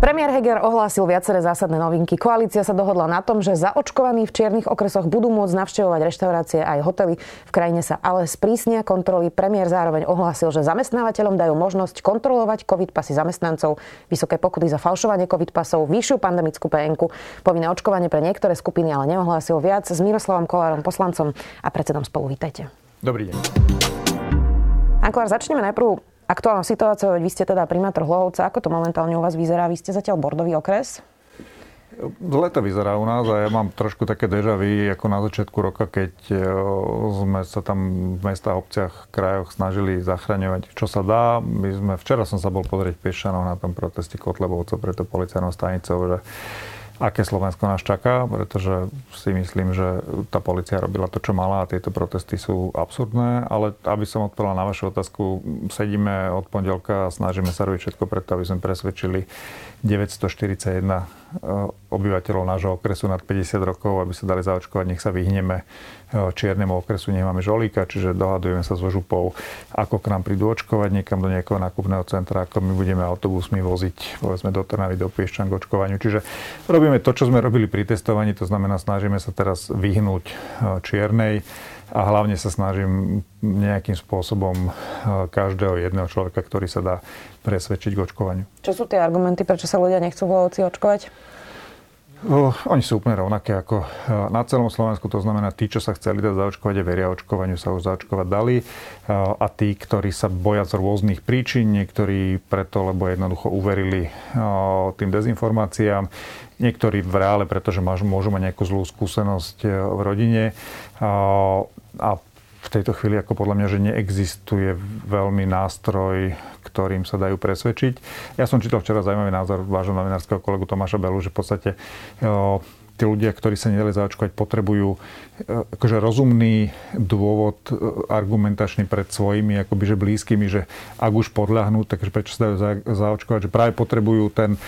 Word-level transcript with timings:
Premiér 0.00 0.32
Heger 0.32 0.64
ohlásil 0.64 1.04
viaceré 1.04 1.44
zásadné 1.44 1.76
novinky. 1.76 2.16
Koalícia 2.16 2.64
sa 2.64 2.72
dohodla 2.72 3.04
na 3.04 3.20
tom, 3.20 3.44
že 3.44 3.52
zaočkovaní 3.52 4.24
v 4.24 4.32
čiernych 4.32 4.64
okresoch 4.64 5.04
budú 5.04 5.28
môcť 5.28 5.52
navštevovať 5.52 6.00
reštaurácie 6.08 6.64
aj 6.64 6.80
hotely. 6.80 7.14
V 7.20 7.52
krajine 7.52 7.84
sa 7.84 8.00
ale 8.00 8.24
sprísnia 8.24 8.80
kontroly. 8.80 9.28
Premiér 9.28 9.68
zároveň 9.68 10.08
ohlásil, 10.08 10.56
že 10.56 10.64
zamestnávateľom 10.64 11.36
dajú 11.36 11.52
možnosť 11.52 12.00
kontrolovať 12.00 12.64
covid 12.64 12.96
pasy 12.96 13.12
zamestnancov, 13.12 13.76
vysoké 14.08 14.40
pokuty 14.40 14.72
za 14.72 14.80
falšovanie 14.80 15.28
covid 15.28 15.52
pasov, 15.52 15.84
vyššiu 15.84 16.16
pandemickú 16.16 16.72
PNK, 16.72 17.12
povinné 17.44 17.68
očkovanie 17.68 18.08
pre 18.08 18.24
niektoré 18.24 18.56
skupiny, 18.56 18.96
ale 18.96 19.04
neohlásil 19.04 19.60
viac. 19.60 19.84
S 19.84 20.00
Miroslavom 20.00 20.48
Kolárom, 20.48 20.80
poslancom 20.80 21.36
a 21.60 21.68
predsedom 21.68 22.08
spolu. 22.08 22.32
Vítajte. 22.32 22.72
Dobrý 23.04 23.28
deň. 23.28 23.36
Ako 25.04 25.28
začneme 25.28 25.60
najprv 25.60 26.09
aktuálna 26.30 26.62
situácia, 26.62 27.10
vy 27.10 27.30
ste 27.30 27.42
teda 27.42 27.66
primátor 27.66 28.06
Hlohovca, 28.06 28.46
ako 28.46 28.62
to 28.62 28.70
momentálne 28.70 29.18
u 29.18 29.22
vás 29.22 29.34
vyzerá? 29.34 29.66
Vy 29.66 29.82
ste 29.82 29.90
zatiaľ 29.90 30.22
bordový 30.22 30.54
okres? 30.54 31.02
Zle 32.22 32.48
to 32.48 32.62
vyzerá 32.62 32.96
u 32.96 33.04
nás 33.04 33.26
a 33.28 33.44
ja 33.44 33.50
mám 33.52 33.74
trošku 33.74 34.08
také 34.08 34.30
deja 34.30 34.56
vu 34.56 34.88
ako 34.88 35.06
na 35.10 35.18
začiatku 35.20 35.58
roka, 35.58 35.84
keď 35.84 36.14
e, 36.32 36.38
sme 37.18 37.42
sa 37.44 37.60
tam 37.60 37.78
v 38.16 38.22
mestách, 38.24 38.56
obciach, 38.56 39.10
krajoch 39.12 39.52
snažili 39.52 40.00
zachraňovať, 40.00 40.70
čo 40.72 40.86
sa 40.88 41.04
dá. 41.04 41.42
My 41.42 41.68
sme, 41.74 41.94
včera 42.00 42.24
som 42.24 42.40
sa 42.40 42.48
bol 42.48 42.64
pozrieť 42.64 42.94
Piešťanov 42.94 43.42
na 43.42 43.58
tom 43.58 43.76
proteste 43.76 44.16
Kotlebovcov 44.16 44.80
preto 44.80 45.02
policajnou 45.04 45.52
stanicou, 45.52 45.98
že 46.08 46.18
aké 47.00 47.24
Slovensko 47.24 47.64
nás 47.64 47.80
čaká, 47.80 48.28
pretože 48.28 48.92
si 49.16 49.32
myslím, 49.32 49.72
že 49.72 50.04
tá 50.28 50.38
policia 50.38 50.76
robila 50.76 51.08
to, 51.08 51.16
čo 51.16 51.32
mala 51.32 51.64
a 51.64 51.70
tieto 51.70 51.88
protesty 51.88 52.36
sú 52.36 52.70
absurdné, 52.76 53.48
ale 53.48 53.72
aby 53.88 54.04
som 54.04 54.28
odpovedal 54.28 54.52
na 54.52 54.68
vašu 54.68 54.92
otázku, 54.92 55.40
sedíme 55.72 56.28
od 56.28 56.44
pondelka 56.52 57.08
a 57.08 57.12
snažíme 57.12 57.48
sa 57.50 57.64
robiť 57.64 57.80
všetko 57.88 58.04
preto, 58.04 58.36
aby 58.36 58.44
sme 58.44 58.60
presvedčili 58.60 59.24
941 59.80 60.84
eh, 60.84 61.19
obyvateľov 61.90 62.44
nášho 62.46 62.70
okresu 62.78 63.06
nad 63.06 63.22
50 63.22 63.62
rokov, 63.62 64.02
aby 64.02 64.12
sa 64.14 64.26
dali 64.26 64.42
zaočkovať, 64.42 64.84
nech 64.86 65.02
sa 65.02 65.14
vyhneme 65.14 65.62
eh, 65.62 66.30
čiernemu 66.34 66.82
okresu, 66.82 67.14
nemáme 67.14 67.38
žolíka, 67.38 67.86
čiže 67.86 68.14
dohadujeme 68.14 68.66
sa 68.66 68.74
s 68.74 68.82
župou, 68.82 69.34
ako 69.70 69.96
k 70.02 70.10
nám 70.10 70.26
prídu 70.26 70.50
očkovať 70.50 70.90
niekam 70.90 71.22
do 71.22 71.30
nejakého 71.30 71.62
nákupného 71.62 72.02
centra, 72.10 72.46
ako 72.46 72.62
my 72.62 72.72
budeme 72.74 73.06
autobusmi 73.06 73.62
voziť, 73.62 74.22
povedzme 74.22 74.50
do 74.50 74.66
Trnavy, 74.66 74.98
do 74.98 75.06
Piešťan 75.06 75.46
k 75.46 75.56
očkovaniu. 75.62 76.02
Čiže 76.02 76.26
robíme 76.66 76.98
to, 76.98 77.14
čo 77.14 77.30
sme 77.30 77.38
robili 77.38 77.70
pri 77.70 77.86
testovaní, 77.86 78.34
to 78.34 78.46
znamená, 78.46 78.78
snažíme 78.82 79.22
sa 79.22 79.30
teraz 79.30 79.70
vyhnúť 79.70 80.24
eh, 80.26 80.34
čiernej 80.82 81.46
a 81.90 82.06
hlavne 82.06 82.38
sa 82.38 82.54
snažím 82.54 83.22
nejakým 83.42 83.98
spôsobom 83.98 84.70
eh, 84.70 84.72
každého 85.30 85.80
jedného 85.80 86.08
človeka, 86.10 86.44
ktorý 86.44 86.66
sa 86.68 86.80
dá 86.80 86.96
presvedčiť 87.46 87.92
k 87.96 88.02
očkovaniu. 88.04 88.44
Čo 88.60 88.72
sú 88.72 88.84
tie 88.84 89.00
argumenty, 89.00 89.48
prečo 89.48 89.64
sa 89.64 89.80
ľudia 89.80 90.00
nechcú 90.00 90.28
v 90.28 90.50
očkovať? 90.60 91.08
Oni 92.68 92.84
sú 92.84 93.00
úplne 93.00 93.16
rovnaké 93.16 93.56
ako 93.56 93.80
eh, 93.80 93.88
na 94.28 94.44
celom 94.44 94.68
Slovensku, 94.68 95.08
to 95.08 95.24
znamená, 95.24 95.56
tí, 95.56 95.72
čo 95.72 95.80
sa 95.80 95.96
chceli 95.96 96.20
dať 96.20 96.36
zaočkovať 96.36 96.76
a 96.76 96.84
veria 96.84 97.08
očkovaniu, 97.08 97.56
sa 97.56 97.72
už 97.72 97.88
zaočkovať 97.88 98.26
dali 98.28 98.60
a 99.10 99.46
tí, 99.48 99.72
ktorí 99.72 100.12
sa 100.12 100.28
boja 100.28 100.68
z 100.68 100.76
rôznych 100.76 101.24
príčin, 101.24 101.72
niektorí 101.72 102.36
preto, 102.44 102.92
lebo 102.92 103.08
jednoducho 103.08 103.48
uverili 103.48 104.12
tým 105.00 105.10
dezinformáciám, 105.10 106.12
niektorí 106.60 107.00
v 107.00 107.14
reále, 107.16 107.44
pretože 107.48 107.80
môžu 107.80 108.30
mať 108.30 108.52
nejakú 108.52 108.62
zlú 108.68 108.84
skúsenosť 108.84 109.64
v 109.66 110.00
rodine 110.04 110.44
a 111.98 112.10
v 112.60 112.68
tejto 112.68 112.92
chvíli 112.92 113.16
ako 113.16 113.32
podľa 113.32 113.56
mňa, 113.56 113.66
že 113.72 113.78
neexistuje 113.80 114.76
veľmi 115.08 115.48
nástroj, 115.48 116.36
ktorým 116.60 117.08
sa 117.08 117.16
dajú 117.16 117.40
presvedčiť. 117.40 117.94
Ja 118.36 118.44
som 118.44 118.60
čítal 118.60 118.84
včera 118.84 119.00
zaujímavý 119.00 119.32
názor 119.32 119.64
vášho 119.64 119.96
novinárskeho 119.96 120.44
kolegu 120.44 120.68
Tomáša 120.68 121.00
Belu, 121.00 121.18
že 121.24 121.32
v 121.32 121.36
podstate 121.40 121.70
tí 123.00 123.08
ľudia, 123.08 123.32
ktorí 123.32 123.56
sa 123.56 123.72
nedali 123.72 123.96
zaočkovať, 123.96 124.36
potrebujú 124.36 125.00
akože 125.48 125.96
rozumný 126.04 126.68
dôvod 126.92 127.56
argumentačný 128.12 128.84
pred 128.84 129.08
svojimi 129.08 129.64
akoby, 129.64 129.84
že 129.88 129.96
blízkymi, 129.96 130.46
že 130.52 130.68
ak 131.00 131.12
už 131.16 131.32
podľahnú, 131.32 131.88
takže 131.88 132.12
prečo 132.12 132.36
sa 132.36 132.52
dajú 132.52 132.84
zaočkovať, 132.84 133.48
že 133.48 133.50
práve 133.50 133.72
potrebujú 133.72 134.28
ten 134.36 134.60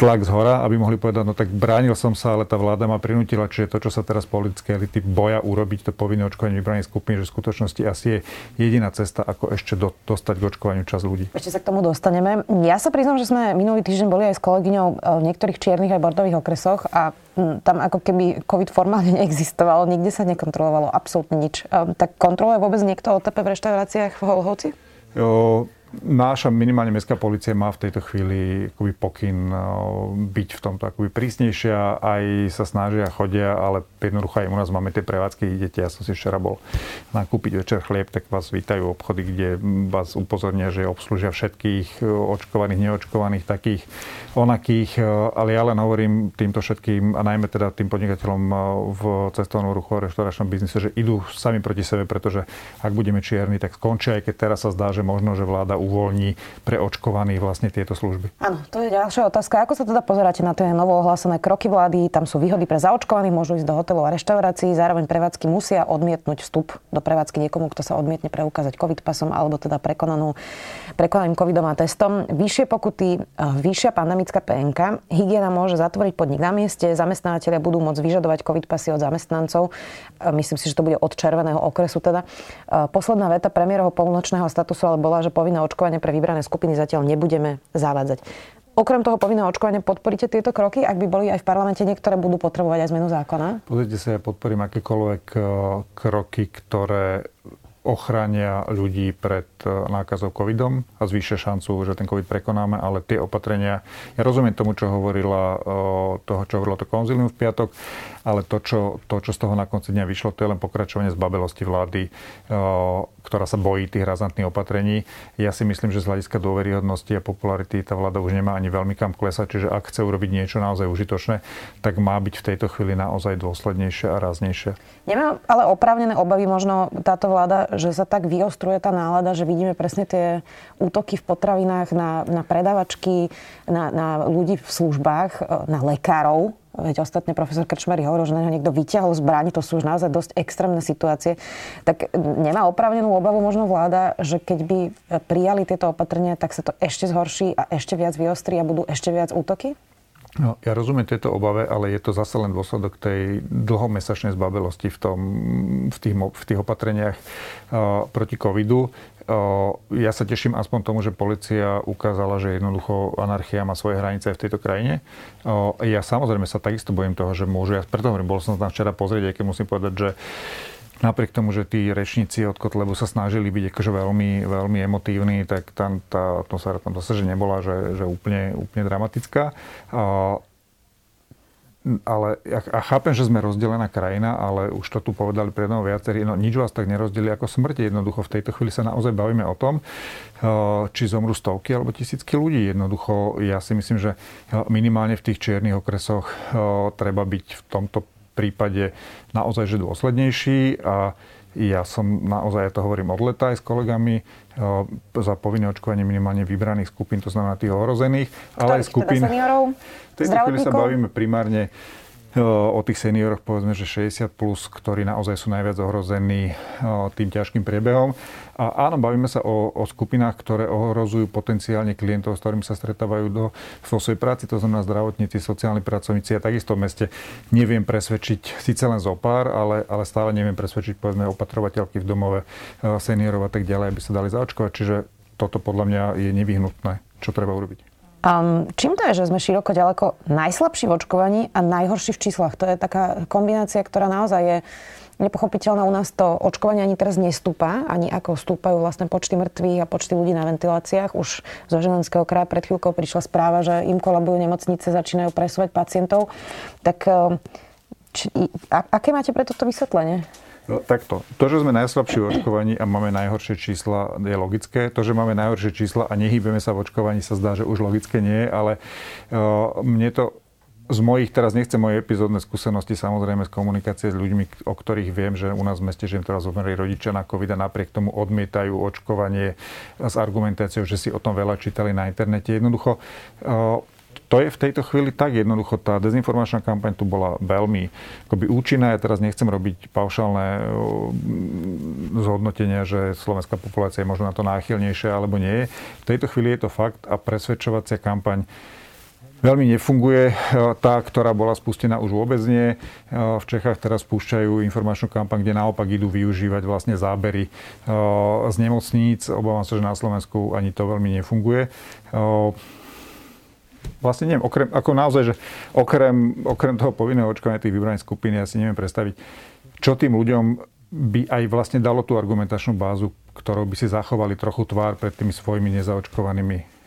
tlak 0.00 0.24
z 0.24 0.32
hora, 0.32 0.64
aby 0.64 0.80
mohli 0.80 0.96
povedať, 0.96 1.28
no 1.28 1.36
tak 1.36 1.52
bránil 1.52 1.92
som 1.92 2.16
sa, 2.16 2.32
ale 2.32 2.48
tá 2.48 2.56
vláda 2.56 2.88
ma 2.88 2.96
prinútila, 2.96 3.52
čiže 3.52 3.68
to, 3.68 3.84
čo 3.84 3.90
sa 3.92 4.00
teraz 4.00 4.24
politické 4.24 4.80
elity 4.80 5.04
boja 5.04 5.44
urobiť, 5.44 5.86
to 5.86 5.92
povinné 5.92 6.24
očkovanie 6.24 6.64
vybraných 6.64 6.88
skupín, 6.88 7.20
že 7.20 7.28
v 7.28 7.32
skutočnosti 7.36 7.82
asi 7.84 8.06
je 8.08 8.18
jediná 8.56 8.88
cesta, 8.96 9.20
ako 9.20 9.52
ešte 9.52 9.76
do, 9.76 9.92
dostať 10.08 10.40
k 10.40 10.44
očkovaniu 10.48 10.84
čas 10.88 11.04
ľudí. 11.04 11.28
Ešte 11.36 11.52
sa 11.52 11.60
k 11.60 11.68
tomu 11.68 11.84
dostaneme. 11.84 12.48
Ja 12.64 12.80
sa 12.80 12.88
priznám, 12.88 13.20
že 13.20 13.28
sme 13.28 13.52
minulý 13.52 13.84
týždeň 13.84 14.08
boli 14.08 14.24
aj 14.32 14.40
s 14.40 14.42
kolegyňou 14.42 14.88
e, 14.88 14.94
v 14.96 15.22
niektorých 15.28 15.60
čiernych 15.60 15.92
aj 15.92 16.00
bordových 16.00 16.40
okresoch 16.40 16.88
a 16.88 17.12
tam 17.36 17.76
ako 17.78 18.00
keby 18.00 18.44
COVID 18.48 18.72
formálne 18.72 19.12
neexistoval, 19.20 19.84
nikde 19.84 20.08
sa 20.08 20.24
nekontrolovalo 20.24 20.88
absolútne 20.88 21.36
nič. 21.36 21.68
E, 21.68 21.92
tak 21.92 22.16
kontroluje 22.16 22.56
vôbec 22.56 22.80
niekto 22.80 23.20
OTP 23.20 23.36
v 23.44 23.50
reštauráciách 23.52 24.16
v 24.16 24.22
Holhovci? 24.24 24.68
Jo, 25.12 25.66
Náša 25.90 26.54
minimálne 26.54 26.94
mestská 26.94 27.18
policia 27.18 27.50
má 27.50 27.66
v 27.74 27.82
tejto 27.82 27.98
chvíli 27.98 28.70
akoby 28.70 28.92
pokyn 28.94 29.50
byť 30.30 30.48
v 30.54 30.60
tomto 30.62 30.86
akoby 30.86 31.10
prísnejšia, 31.10 31.98
aj 31.98 32.54
sa 32.54 32.62
snažia, 32.62 33.10
chodia, 33.10 33.58
ale 33.58 33.82
jednoducho 33.98 34.38
aj 34.38 34.54
u 34.54 34.54
nás 34.54 34.70
máme 34.70 34.94
tie 34.94 35.02
prevádzky, 35.02 35.50
idete, 35.50 35.82
ja 35.82 35.90
som 35.90 36.06
si 36.06 36.14
včera 36.14 36.38
bol 36.38 36.62
nakúpiť 37.10 37.52
večer 37.58 37.82
chlieb, 37.82 38.06
tak 38.06 38.30
vás 38.30 38.54
vítajú 38.54 38.94
obchody, 38.94 39.34
kde 39.34 39.48
vás 39.90 40.14
upozornia, 40.14 40.70
že 40.70 40.86
obslúžia 40.86 41.34
všetkých 41.34 42.06
očkovaných, 42.06 42.86
neočkovaných, 42.86 43.42
takých, 43.42 43.82
onakých, 44.38 45.02
ale 45.34 45.58
ja 45.58 45.66
len 45.66 45.78
hovorím 45.82 46.30
týmto 46.30 46.62
všetkým 46.62 47.18
a 47.18 47.26
najmä 47.26 47.50
teda 47.50 47.74
tým 47.74 47.90
podnikateľom 47.90 48.42
v 48.94 49.02
cestovnom 49.34 49.74
ruchu 49.74 49.98
a 49.98 50.06
reštauračnom 50.06 50.46
biznise, 50.46 50.78
že 50.78 50.94
idú 50.94 51.26
sami 51.34 51.58
proti 51.58 51.82
sebe, 51.82 52.06
pretože 52.06 52.46
ak 52.78 52.94
budeme 52.94 53.18
čierni, 53.18 53.58
tak 53.58 53.74
skončia, 53.74 54.22
aj 54.22 54.30
keď 54.30 54.34
teraz 54.38 54.62
sa 54.62 54.70
zdá, 54.70 54.94
že 54.94 55.02
možno, 55.02 55.34
že 55.34 55.42
vláda 55.42 55.79
uvoľní 55.80 56.36
pre 56.68 56.76
očkovaných 56.76 57.40
vlastne 57.40 57.72
tieto 57.72 57.96
služby. 57.96 58.36
Áno, 58.44 58.60
to 58.68 58.84
je 58.84 58.92
ďalšia 58.92 59.32
otázka. 59.32 59.64
Ako 59.64 59.74
sa 59.74 59.88
teda 59.88 60.04
pozeráte 60.04 60.44
na 60.44 60.52
tie 60.52 60.68
novo 60.76 61.00
ohlásené 61.00 61.40
kroky 61.40 61.72
vlády? 61.72 62.12
Tam 62.12 62.28
sú 62.28 62.36
výhody 62.36 62.68
pre 62.68 62.76
zaočkovaných, 62.76 63.32
môžu 63.32 63.56
ísť 63.56 63.66
do 63.66 63.74
hotelov 63.74 64.06
a 64.06 64.14
reštaurácií, 64.14 64.76
zároveň 64.76 65.08
prevádzky 65.08 65.48
musia 65.48 65.88
odmietnúť 65.88 66.44
vstup 66.44 66.76
do 66.92 67.00
prevádzky 67.00 67.40
niekomu, 67.48 67.72
kto 67.72 67.80
sa 67.80 67.96
odmietne 67.96 68.28
preukázať 68.28 68.76
COVID 68.76 69.00
pasom 69.00 69.32
alebo 69.32 69.56
teda 69.56 69.80
prekonanú, 69.80 70.36
prekonaným 71.00 71.34
covidom 71.34 71.64
testom. 71.78 72.28
Vyššie 72.28 72.64
pokuty, 72.68 73.08
e, 73.16 73.20
vyššia 73.38 73.94
pandemická 73.94 74.44
PNK, 74.44 75.00
hygiena 75.08 75.48
môže 75.48 75.80
zatvoriť 75.80 76.12
podnik 76.12 76.40
na 76.42 76.52
mieste, 76.52 76.92
zamestnávateľia 76.92 77.62
budú 77.62 77.78
môcť 77.80 78.00
vyžadovať 78.02 78.44
COVID 78.44 78.64
pasy 78.68 78.92
od 78.92 79.00
zamestnancov. 79.00 79.70
E, 79.70 80.28
myslím 80.34 80.58
si, 80.58 80.68
že 80.68 80.76
to 80.76 80.84
bude 80.84 80.98
od 80.98 81.12
červeného 81.14 81.56
okresu 81.56 82.02
teda. 82.02 82.26
E, 82.68 82.88
posledná 82.90 83.30
veta 83.30 83.48
premiérovho 83.48 83.94
polnočného 83.94 84.50
statusu 84.50 84.90
ale 84.90 84.98
bola, 84.98 85.22
že 85.22 85.30
povinné 85.30 85.62
očkovanie 85.70 86.02
pre 86.02 86.10
vybrané 86.10 86.42
skupiny 86.42 86.74
zatiaľ 86.74 87.06
nebudeme 87.06 87.62
zavádzať. 87.70 88.26
Okrem 88.74 89.06
toho 89.06 89.18
povinného 89.20 89.50
očkovania 89.50 89.82
podporíte 89.84 90.26
tieto 90.26 90.50
kroky, 90.50 90.82
ak 90.82 90.96
by 90.98 91.06
boli 91.06 91.26
aj 91.30 91.42
v 91.42 91.46
parlamente 91.46 91.82
niektoré 91.86 92.18
budú 92.18 92.42
potrebovať 92.42 92.86
aj 92.86 92.90
zmenu 92.90 93.06
zákona? 93.12 93.48
Pozrite 93.66 93.96
sa, 93.98 94.16
ja 94.16 94.20
podporím 94.22 94.66
akékoľvek 94.66 95.24
eh, 95.36 95.42
kroky, 95.94 96.48
ktoré 96.48 97.28
ochránia 97.80 98.68
ľudí 98.68 99.16
pred 99.16 99.48
e, 99.64 99.68
nákazou 99.88 100.28
covidom 100.28 100.84
a 101.00 101.08
zvýšia 101.08 101.40
šancu, 101.40 101.80
že 101.88 101.96
ten 101.96 102.04
covid 102.04 102.28
prekonáme, 102.28 102.76
ale 102.76 103.00
tie 103.00 103.16
opatrenia, 103.16 103.80
ja 104.20 104.22
rozumiem 104.22 104.52
tomu, 104.52 104.76
čo 104.76 104.92
hovorila, 104.92 105.56
e, 105.56 105.58
toho, 106.28 106.42
čo 106.44 106.60
hovorilo 106.60 106.76
to 106.76 106.84
konzilium 106.84 107.32
v 107.32 107.38
piatok, 107.40 107.72
ale 108.20 108.44
to 108.44 108.60
čo, 108.60 108.80
to, 109.08 109.16
čo 109.24 109.32
z 109.32 109.38
toho 109.40 109.54
na 109.56 109.64
konci 109.64 109.96
dňa 109.96 110.04
vyšlo, 110.04 110.36
to 110.36 110.44
je 110.44 110.50
len 110.52 110.60
pokračovanie 110.60 111.08
zbabelosti 111.12 111.64
vlády, 111.64 112.02
e, 112.06 112.10
ktorá 113.24 113.44
sa 113.48 113.56
bojí 113.56 113.88
tých 113.88 114.04
razantných 114.04 114.48
opatrení. 114.48 115.08
Ja 115.40 115.56
si 115.56 115.64
myslím, 115.64 115.88
že 115.88 116.04
z 116.04 116.08
hľadiska 116.08 116.36
dôveryhodnosti 116.36 117.12
a 117.16 117.24
popularity 117.24 117.80
tá 117.80 117.96
vláda 117.96 118.20
už 118.20 118.36
nemá 118.36 118.56
ani 118.56 118.68
veľmi 118.68 118.92
kam 118.92 119.16
klesať, 119.16 119.56
čiže 119.56 119.66
ak 119.72 119.88
chce 119.88 120.04
urobiť 120.04 120.30
niečo 120.32 120.60
naozaj 120.60 120.88
užitočné, 120.88 121.40
tak 121.80 121.96
má 121.96 122.16
byť 122.20 122.34
v 122.36 122.46
tejto 122.52 122.66
chvíli 122.68 122.92
naozaj 122.92 123.40
dôslednejšia 123.40 124.12
a 124.12 124.20
ráznejšia. 124.20 124.72
Nemá 125.08 125.40
ale 125.48 125.64
oprávnené 125.72 126.12
obavy 126.16 126.44
možno 126.44 126.92
táto 127.00 127.32
vláda, 127.32 127.72
že 127.76 127.96
sa 127.96 128.04
tak 128.04 128.28
vyostruje 128.28 128.76
tá 128.84 128.92
nálada, 128.92 129.32
že 129.32 129.48
vidíme 129.48 129.72
presne 129.72 130.04
tie 130.04 130.44
útoky 130.76 131.16
v 131.16 131.24
potravinách 131.24 131.88
na, 131.96 132.28
na 132.28 132.42
predavačky, 132.44 133.32
na, 133.64 133.88
na 133.88 134.08
ľudí 134.28 134.60
v 134.60 134.68
službách, 134.68 135.30
e, 135.40 135.42
na 135.72 135.80
lekárov, 135.80 136.52
Veď 136.80 137.04
ostatne 137.04 137.36
profesor 137.36 137.68
Krčmery 137.68 138.02
hovoril, 138.02 138.26
že 138.26 138.34
na 138.36 138.42
neho 138.44 138.54
niekto 138.56 138.72
vyťahol 138.72 139.12
zbraň, 139.12 139.52
to 139.52 139.60
sú 139.60 139.78
už 139.78 139.84
naozaj 139.84 140.08
dosť 140.08 140.30
extrémne 140.34 140.80
situácie. 140.80 141.36
Tak 141.84 142.12
nemá 142.16 142.64
oprávnenú 142.66 143.12
obavu 143.12 143.38
možno 143.44 143.68
vláda, 143.68 144.16
že 144.18 144.40
keď 144.40 144.58
by 144.64 144.78
prijali 145.28 145.68
tieto 145.68 145.92
opatrenia, 145.92 146.40
tak 146.40 146.56
sa 146.56 146.64
to 146.64 146.72
ešte 146.80 147.06
zhorší 147.06 147.52
a 147.54 147.68
ešte 147.70 147.94
viac 147.94 148.16
vyostrí 148.16 148.56
a 148.56 148.64
budú 148.64 148.88
ešte 148.88 149.12
viac 149.12 149.30
útoky? 149.30 149.76
No, 150.38 150.62
ja 150.62 150.78
rozumiem 150.78 151.10
tieto 151.10 151.26
obave, 151.34 151.66
ale 151.66 151.90
je 151.90 151.98
to 151.98 152.14
zase 152.14 152.38
len 152.38 152.54
dôsledok 152.54 153.02
tej 153.02 153.42
dlhomesačnej 153.50 154.30
zbabelosti 154.38 154.86
v, 154.86 154.98
tom, 155.02 155.18
v, 155.90 155.98
tých, 155.98 156.14
v 156.14 156.44
tých 156.46 156.58
opatreniach 156.62 157.16
uh, 157.18 158.06
proti 158.06 158.38
covidu. 158.38 158.94
Ja 159.94 160.10
sa 160.10 160.24
teším 160.26 160.58
aspoň 160.58 160.80
tomu, 160.82 161.06
že 161.06 161.14
policia 161.14 161.78
ukázala, 161.86 162.42
že 162.42 162.58
jednoducho 162.58 163.14
anarchia 163.14 163.62
má 163.62 163.78
svoje 163.78 164.02
hranice 164.02 164.30
aj 164.30 164.36
v 164.36 164.42
tejto 164.46 164.58
krajine. 164.58 165.04
Ja 165.86 166.02
samozrejme 166.02 166.50
sa 166.50 166.58
takisto 166.58 166.90
bojím 166.90 167.14
toho, 167.14 167.30
že 167.30 167.46
môžu, 167.46 167.78
ja 167.78 167.86
preto 167.86 168.10
hovorím, 168.10 168.26
bol 168.26 168.42
som 168.42 168.58
tam 168.58 168.74
včera 168.74 168.90
pozrieť, 168.90 169.30
aj 169.30 169.34
keď 169.38 169.44
musím 169.46 169.66
povedať, 169.70 169.92
že 169.94 170.08
napriek 171.00 171.32
tomu, 171.32 171.54
že 171.54 171.64
tí 171.64 171.94
rečníci 171.94 172.44
od 172.44 172.60
Kotlebu 172.60 172.92
sa 172.92 173.08
snažili 173.08 173.48
byť 173.48 173.72
akože 173.72 173.90
veľmi, 173.94 174.44
veľmi 174.44 174.78
emotívni, 174.84 175.48
tak 175.48 175.72
tam 175.72 176.04
tá 176.12 176.44
atmosféra 176.44 176.76
tam 176.76 176.92
zase 176.98 177.22
že 177.22 177.24
nebola, 177.24 177.64
že, 177.64 177.96
že 177.96 178.04
úplne, 178.04 178.52
úplne 178.52 178.84
dramatická. 178.84 179.56
Ale 182.04 182.36
a 182.44 182.80
chápem, 182.84 183.16
že 183.16 183.24
sme 183.24 183.40
rozdelená 183.40 183.88
krajina, 183.88 184.36
ale 184.36 184.68
už 184.68 184.84
to 184.84 185.00
tu 185.00 185.16
povedali 185.16 185.48
pred 185.48 185.64
mnou 185.64 185.80
viacerí, 185.80 186.28
no 186.28 186.36
nič 186.36 186.52
vás 186.52 186.76
tak 186.76 186.84
nerozdeli 186.84 187.32
ako 187.32 187.48
smrti. 187.48 187.88
Jednoducho 187.88 188.20
v 188.20 188.32
tejto 188.36 188.52
chvíli 188.52 188.68
sa 188.68 188.84
naozaj 188.84 189.16
bavíme 189.16 189.48
o 189.48 189.56
tom, 189.56 189.80
či 190.92 191.08
zomru 191.08 191.32
stovky 191.32 191.72
alebo 191.72 191.88
tisícky 191.96 192.36
ľudí. 192.36 192.68
Jednoducho 192.68 193.40
ja 193.40 193.64
si 193.64 193.72
myslím, 193.72 193.96
že 193.96 194.20
minimálne 194.68 195.16
v 195.16 195.32
tých 195.32 195.40
čiernych 195.40 195.80
okresoch 195.80 196.28
treba 197.00 197.24
byť 197.24 197.46
v 197.48 197.62
tomto 197.72 198.04
prípade 198.36 198.92
naozaj 199.32 199.64
že 199.64 199.80
dôslednejší 199.80 200.84
a 200.84 201.16
ja 201.58 201.82
som 201.82 202.06
naozaj, 202.22 202.70
ja 202.70 202.72
to 202.72 202.82
hovorím 202.86 203.10
od 203.10 203.20
leta 203.20 203.50
aj 203.50 203.58
s 203.58 203.62
kolegami, 203.64 204.22
za 205.14 205.34
povinné 205.34 205.66
očkovanie 205.70 206.06
minimálne 206.06 206.46
vybraných 206.46 206.90
skupín, 206.90 207.18
to 207.18 207.32
znamená 207.32 207.58
tých 207.58 207.74
ohrozených, 207.74 208.28
ale 208.54 208.78
aj 208.78 208.82
teda 208.86 208.90
skupín... 208.90 209.20
Teda 209.22 209.30
seniorov, 209.30 209.62
v 209.74 210.14
tejto 210.14 210.36
chvíli 210.46 210.58
sa 210.62 210.70
bavíme 210.70 211.08
primárne 211.10 211.72
o 212.38 212.80
tých 212.86 213.02
senioroch 213.02 213.42
povedzme, 213.42 213.74
že 213.74 213.82
60 213.82 214.30
plus, 214.30 214.70
ktorí 214.70 215.02
naozaj 215.02 215.34
sú 215.34 215.50
najviac 215.50 215.74
ohrození 215.82 216.54
tým 217.18 217.28
ťažkým 217.34 217.66
priebehom. 217.66 218.14
A 218.54 218.86
áno, 218.86 219.00
bavíme 219.02 219.26
sa 219.26 219.42
o, 219.42 219.72
o 219.74 219.82
skupinách, 219.82 220.38
ktoré 220.38 220.68
ohrozujú 220.70 221.26
potenciálne 221.26 221.98
klientov, 221.98 222.38
s 222.38 222.44
ktorými 222.44 222.62
sa 222.62 222.78
stretávajú 222.78 223.26
do, 223.32 223.44
vo 223.82 223.98
svojej 223.98 224.20
práci, 224.20 224.46
to 224.46 224.62
znamená 224.62 224.86
zdravotníci, 224.86 225.42
sociálni 225.42 225.82
pracovníci. 225.82 226.36
Ja 226.36 226.44
takisto 226.44 226.78
v 226.78 226.86
meste 226.86 227.04
neviem 227.50 227.82
presvedčiť, 227.82 228.62
síce 228.62 228.84
len 228.86 229.02
zo 229.02 229.18
pár, 229.18 229.50
ale, 229.50 229.82
ale 229.90 230.06
stále 230.06 230.30
neviem 230.30 230.54
presvedčiť 230.54 231.02
povedzme 231.02 231.26
opatrovateľky 231.34 231.98
v 231.98 232.06
domove 232.06 232.38
seniorov 233.02 233.48
a 233.48 233.50
tak 233.50 233.66
ďalej, 233.66 233.90
aby 233.90 234.00
sa 234.04 234.14
dali 234.14 234.28
zaočkovať. 234.30 234.70
Čiže 234.70 234.96
toto 235.34 235.58
podľa 235.58 235.84
mňa 235.88 236.02
je 236.20 236.30
nevyhnutné, 236.30 236.92
čo 237.24 237.34
treba 237.34 237.56
urobiť. 237.56 237.89
Um, 238.20 238.68
čím 238.76 239.00
to 239.00 239.08
je, 239.08 239.24
že 239.24 239.32
sme 239.32 239.40
široko 239.40 239.72
ďaleko 239.72 240.28
najslabší 240.28 240.92
v 240.92 240.96
očkovaní 241.00 241.40
a 241.56 241.64
najhorší 241.64 242.12
v 242.12 242.22
číslach? 242.28 242.52
To 242.60 242.68
je 242.68 242.76
taká 242.76 243.24
kombinácia, 243.32 243.80
ktorá 243.80 244.12
naozaj 244.12 244.42
je 244.44 244.56
nepochopiteľná. 245.20 245.88
U 245.88 245.92
nás 245.92 246.12
to 246.12 246.36
očkovanie 246.36 246.84
ani 246.84 247.00
teraz 247.00 247.16
nestúpa, 247.16 247.88
ani 247.88 248.12
ako 248.12 248.36
stúpajú 248.36 248.76
vlastne 248.80 249.08
počty 249.08 249.40
mŕtvych 249.40 249.84
a 249.84 249.88
počty 249.88 250.12
ľudí 250.16 250.36
na 250.36 250.44
ventiláciách. 250.48 251.16
Už 251.16 251.44
zo 251.68 251.78
Žilenského 251.80 252.28
kraja 252.28 252.44
pred 252.44 252.64
chvíľkou 252.68 252.92
prišla 252.92 253.24
správa, 253.24 253.64
že 253.64 253.88
im 253.88 253.96
kolabujú 253.96 254.36
nemocnice, 254.36 254.92
začínajú 254.92 255.32
presúvať 255.32 255.72
pacientov. 255.72 256.28
Tak 256.84 256.98
ehm, 257.08 257.40
či, 258.12 258.28
a, 258.68 258.84
aké 258.84 259.16
máte 259.16 259.32
pre 259.32 259.48
toto 259.48 259.64
vysvetlenie? 259.64 260.28
No, 260.70 260.78
takto. 260.78 261.26
To, 261.42 261.44
že 261.50 261.66
sme 261.66 261.74
najslabší 261.74 262.18
v 262.22 262.28
očkovaní 262.30 262.74
a 262.78 262.86
máme 262.86 263.10
najhoršie 263.10 263.58
čísla, 263.58 264.14
je 264.22 264.36
logické. 264.38 264.86
To, 264.94 265.02
že 265.02 265.10
máme 265.10 265.34
najhoršie 265.34 265.74
čísla 265.74 266.06
a 266.06 266.14
nehýbeme 266.14 266.62
sa 266.62 266.70
v 266.70 266.86
očkovaní, 266.86 267.18
sa 267.18 267.34
zdá, 267.34 267.58
že 267.58 267.66
už 267.66 267.82
logické 267.82 268.22
nie, 268.22 268.46
ale 268.46 268.78
uh, 269.34 269.82
mne 269.82 270.14
to 270.14 270.24
z 270.90 270.98
mojich, 271.06 271.30
teraz 271.30 271.54
nechcem 271.54 271.78
moje 271.78 272.02
epizódne 272.02 272.42
skúsenosti, 272.42 272.98
samozrejme 272.98 273.46
z 273.46 273.50
komunikácie 273.54 274.10
s 274.10 274.16
ľuďmi, 274.18 274.66
o 274.66 274.74
ktorých 274.74 275.10
viem, 275.14 275.38
že 275.38 275.54
u 275.54 275.62
nás 275.62 275.78
v 275.78 275.86
meste, 275.86 276.10
že 276.10 276.18
im 276.18 276.26
teraz 276.26 276.42
zomreli 276.42 276.74
rodičia 276.74 277.14
na 277.14 277.22
COVID 277.22 277.54
a 277.54 277.62
napriek 277.62 277.94
tomu 277.94 278.10
odmietajú 278.10 278.74
očkovanie 278.74 279.54
s 280.02 280.14
argumentáciou, 280.18 280.82
že 280.82 280.98
si 280.98 281.08
o 281.14 281.22
tom 281.22 281.38
veľa 281.38 281.62
čítali 281.62 281.94
na 281.94 282.10
internete. 282.10 282.58
Jednoducho, 282.58 282.98
uh, 282.98 283.86
to 284.30 284.38
je 284.38 284.48
v 284.54 284.60
tejto 284.62 284.86
chvíli 284.86 285.10
tak 285.10 285.34
jednoducho. 285.34 285.74
Tá 285.82 285.98
dezinformačná 285.98 286.62
kampaň 286.62 286.94
tu 286.94 287.02
bola 287.02 287.34
veľmi 287.42 287.90
akoby 288.30 288.46
účinná. 288.46 288.94
Ja 288.94 289.02
teraz 289.02 289.18
nechcem 289.18 289.50
robiť 289.50 289.90
paušálne 289.90 290.70
zhodnotenia, 292.14 292.86
že 292.86 293.18
slovenská 293.18 293.58
populácia 293.58 294.06
je 294.06 294.08
možno 294.08 294.30
na 294.30 294.34
to 294.34 294.46
náchylnejšia 294.46 295.10
alebo 295.10 295.34
nie. 295.42 295.66
V 296.00 296.04
tejto 296.06 296.30
chvíli 296.30 296.54
je 296.54 296.62
to 296.62 296.70
fakt 296.70 297.02
a 297.10 297.18
presvedčovacia 297.18 297.98
kampaň 297.98 298.46
veľmi 299.42 299.66
nefunguje. 299.74 300.30
Tá, 300.78 301.02
ktorá 301.02 301.34
bola 301.34 301.58
spustená, 301.58 301.98
už 301.98 302.14
vôbec 302.14 302.38
nie. 302.46 302.78
V 303.10 303.44
Čechách 303.50 303.82
teraz 303.82 304.06
spúšťajú 304.06 304.62
informačnú 304.62 305.10
kampaň, 305.10 305.42
kde 305.42 305.58
naopak 305.58 305.90
idú 305.90 306.06
využívať 306.06 306.62
vlastne 306.62 306.94
zábery 306.94 307.50
z 308.46 308.56
nemocníc. 308.62 309.26
Obávam 309.26 309.66
sa, 309.66 309.74
že 309.74 309.82
na 309.82 309.98
Slovensku 309.98 310.54
ani 310.54 310.70
to 310.70 310.86
veľmi 310.86 311.18
nefunguje 311.18 311.66
vlastne 314.00 314.32
neviem, 314.32 314.44
okrem, 314.44 314.68
ako 314.72 314.90
naozaj, 314.96 315.22
že 315.30 315.34
okrem, 315.76 316.40
okrem 316.44 316.74
toho 316.80 316.92
povinného 316.92 317.28
očkovania 317.28 317.62
tých 317.62 317.74
vybraných 317.74 318.04
skupín, 318.04 318.36
ja 318.36 318.48
si 318.48 318.56
neviem 318.56 318.76
predstaviť, 318.76 319.14
čo 319.80 319.96
tým 319.96 320.16
ľuďom 320.16 320.44
by 320.90 321.30
aj 321.30 321.42
vlastne 321.46 321.78
dalo 321.78 322.02
tú 322.02 322.18
argumentačnú 322.18 322.74
bázu, 322.74 323.14
ktorou 323.36 323.62
by 323.62 323.76
si 323.78 323.86
zachovali 323.86 324.34
trochu 324.34 324.66
tvár 324.66 324.98
pred 324.98 325.14
tými 325.14 325.30
svojimi 325.30 325.70
nezaočkovanými 325.78 326.79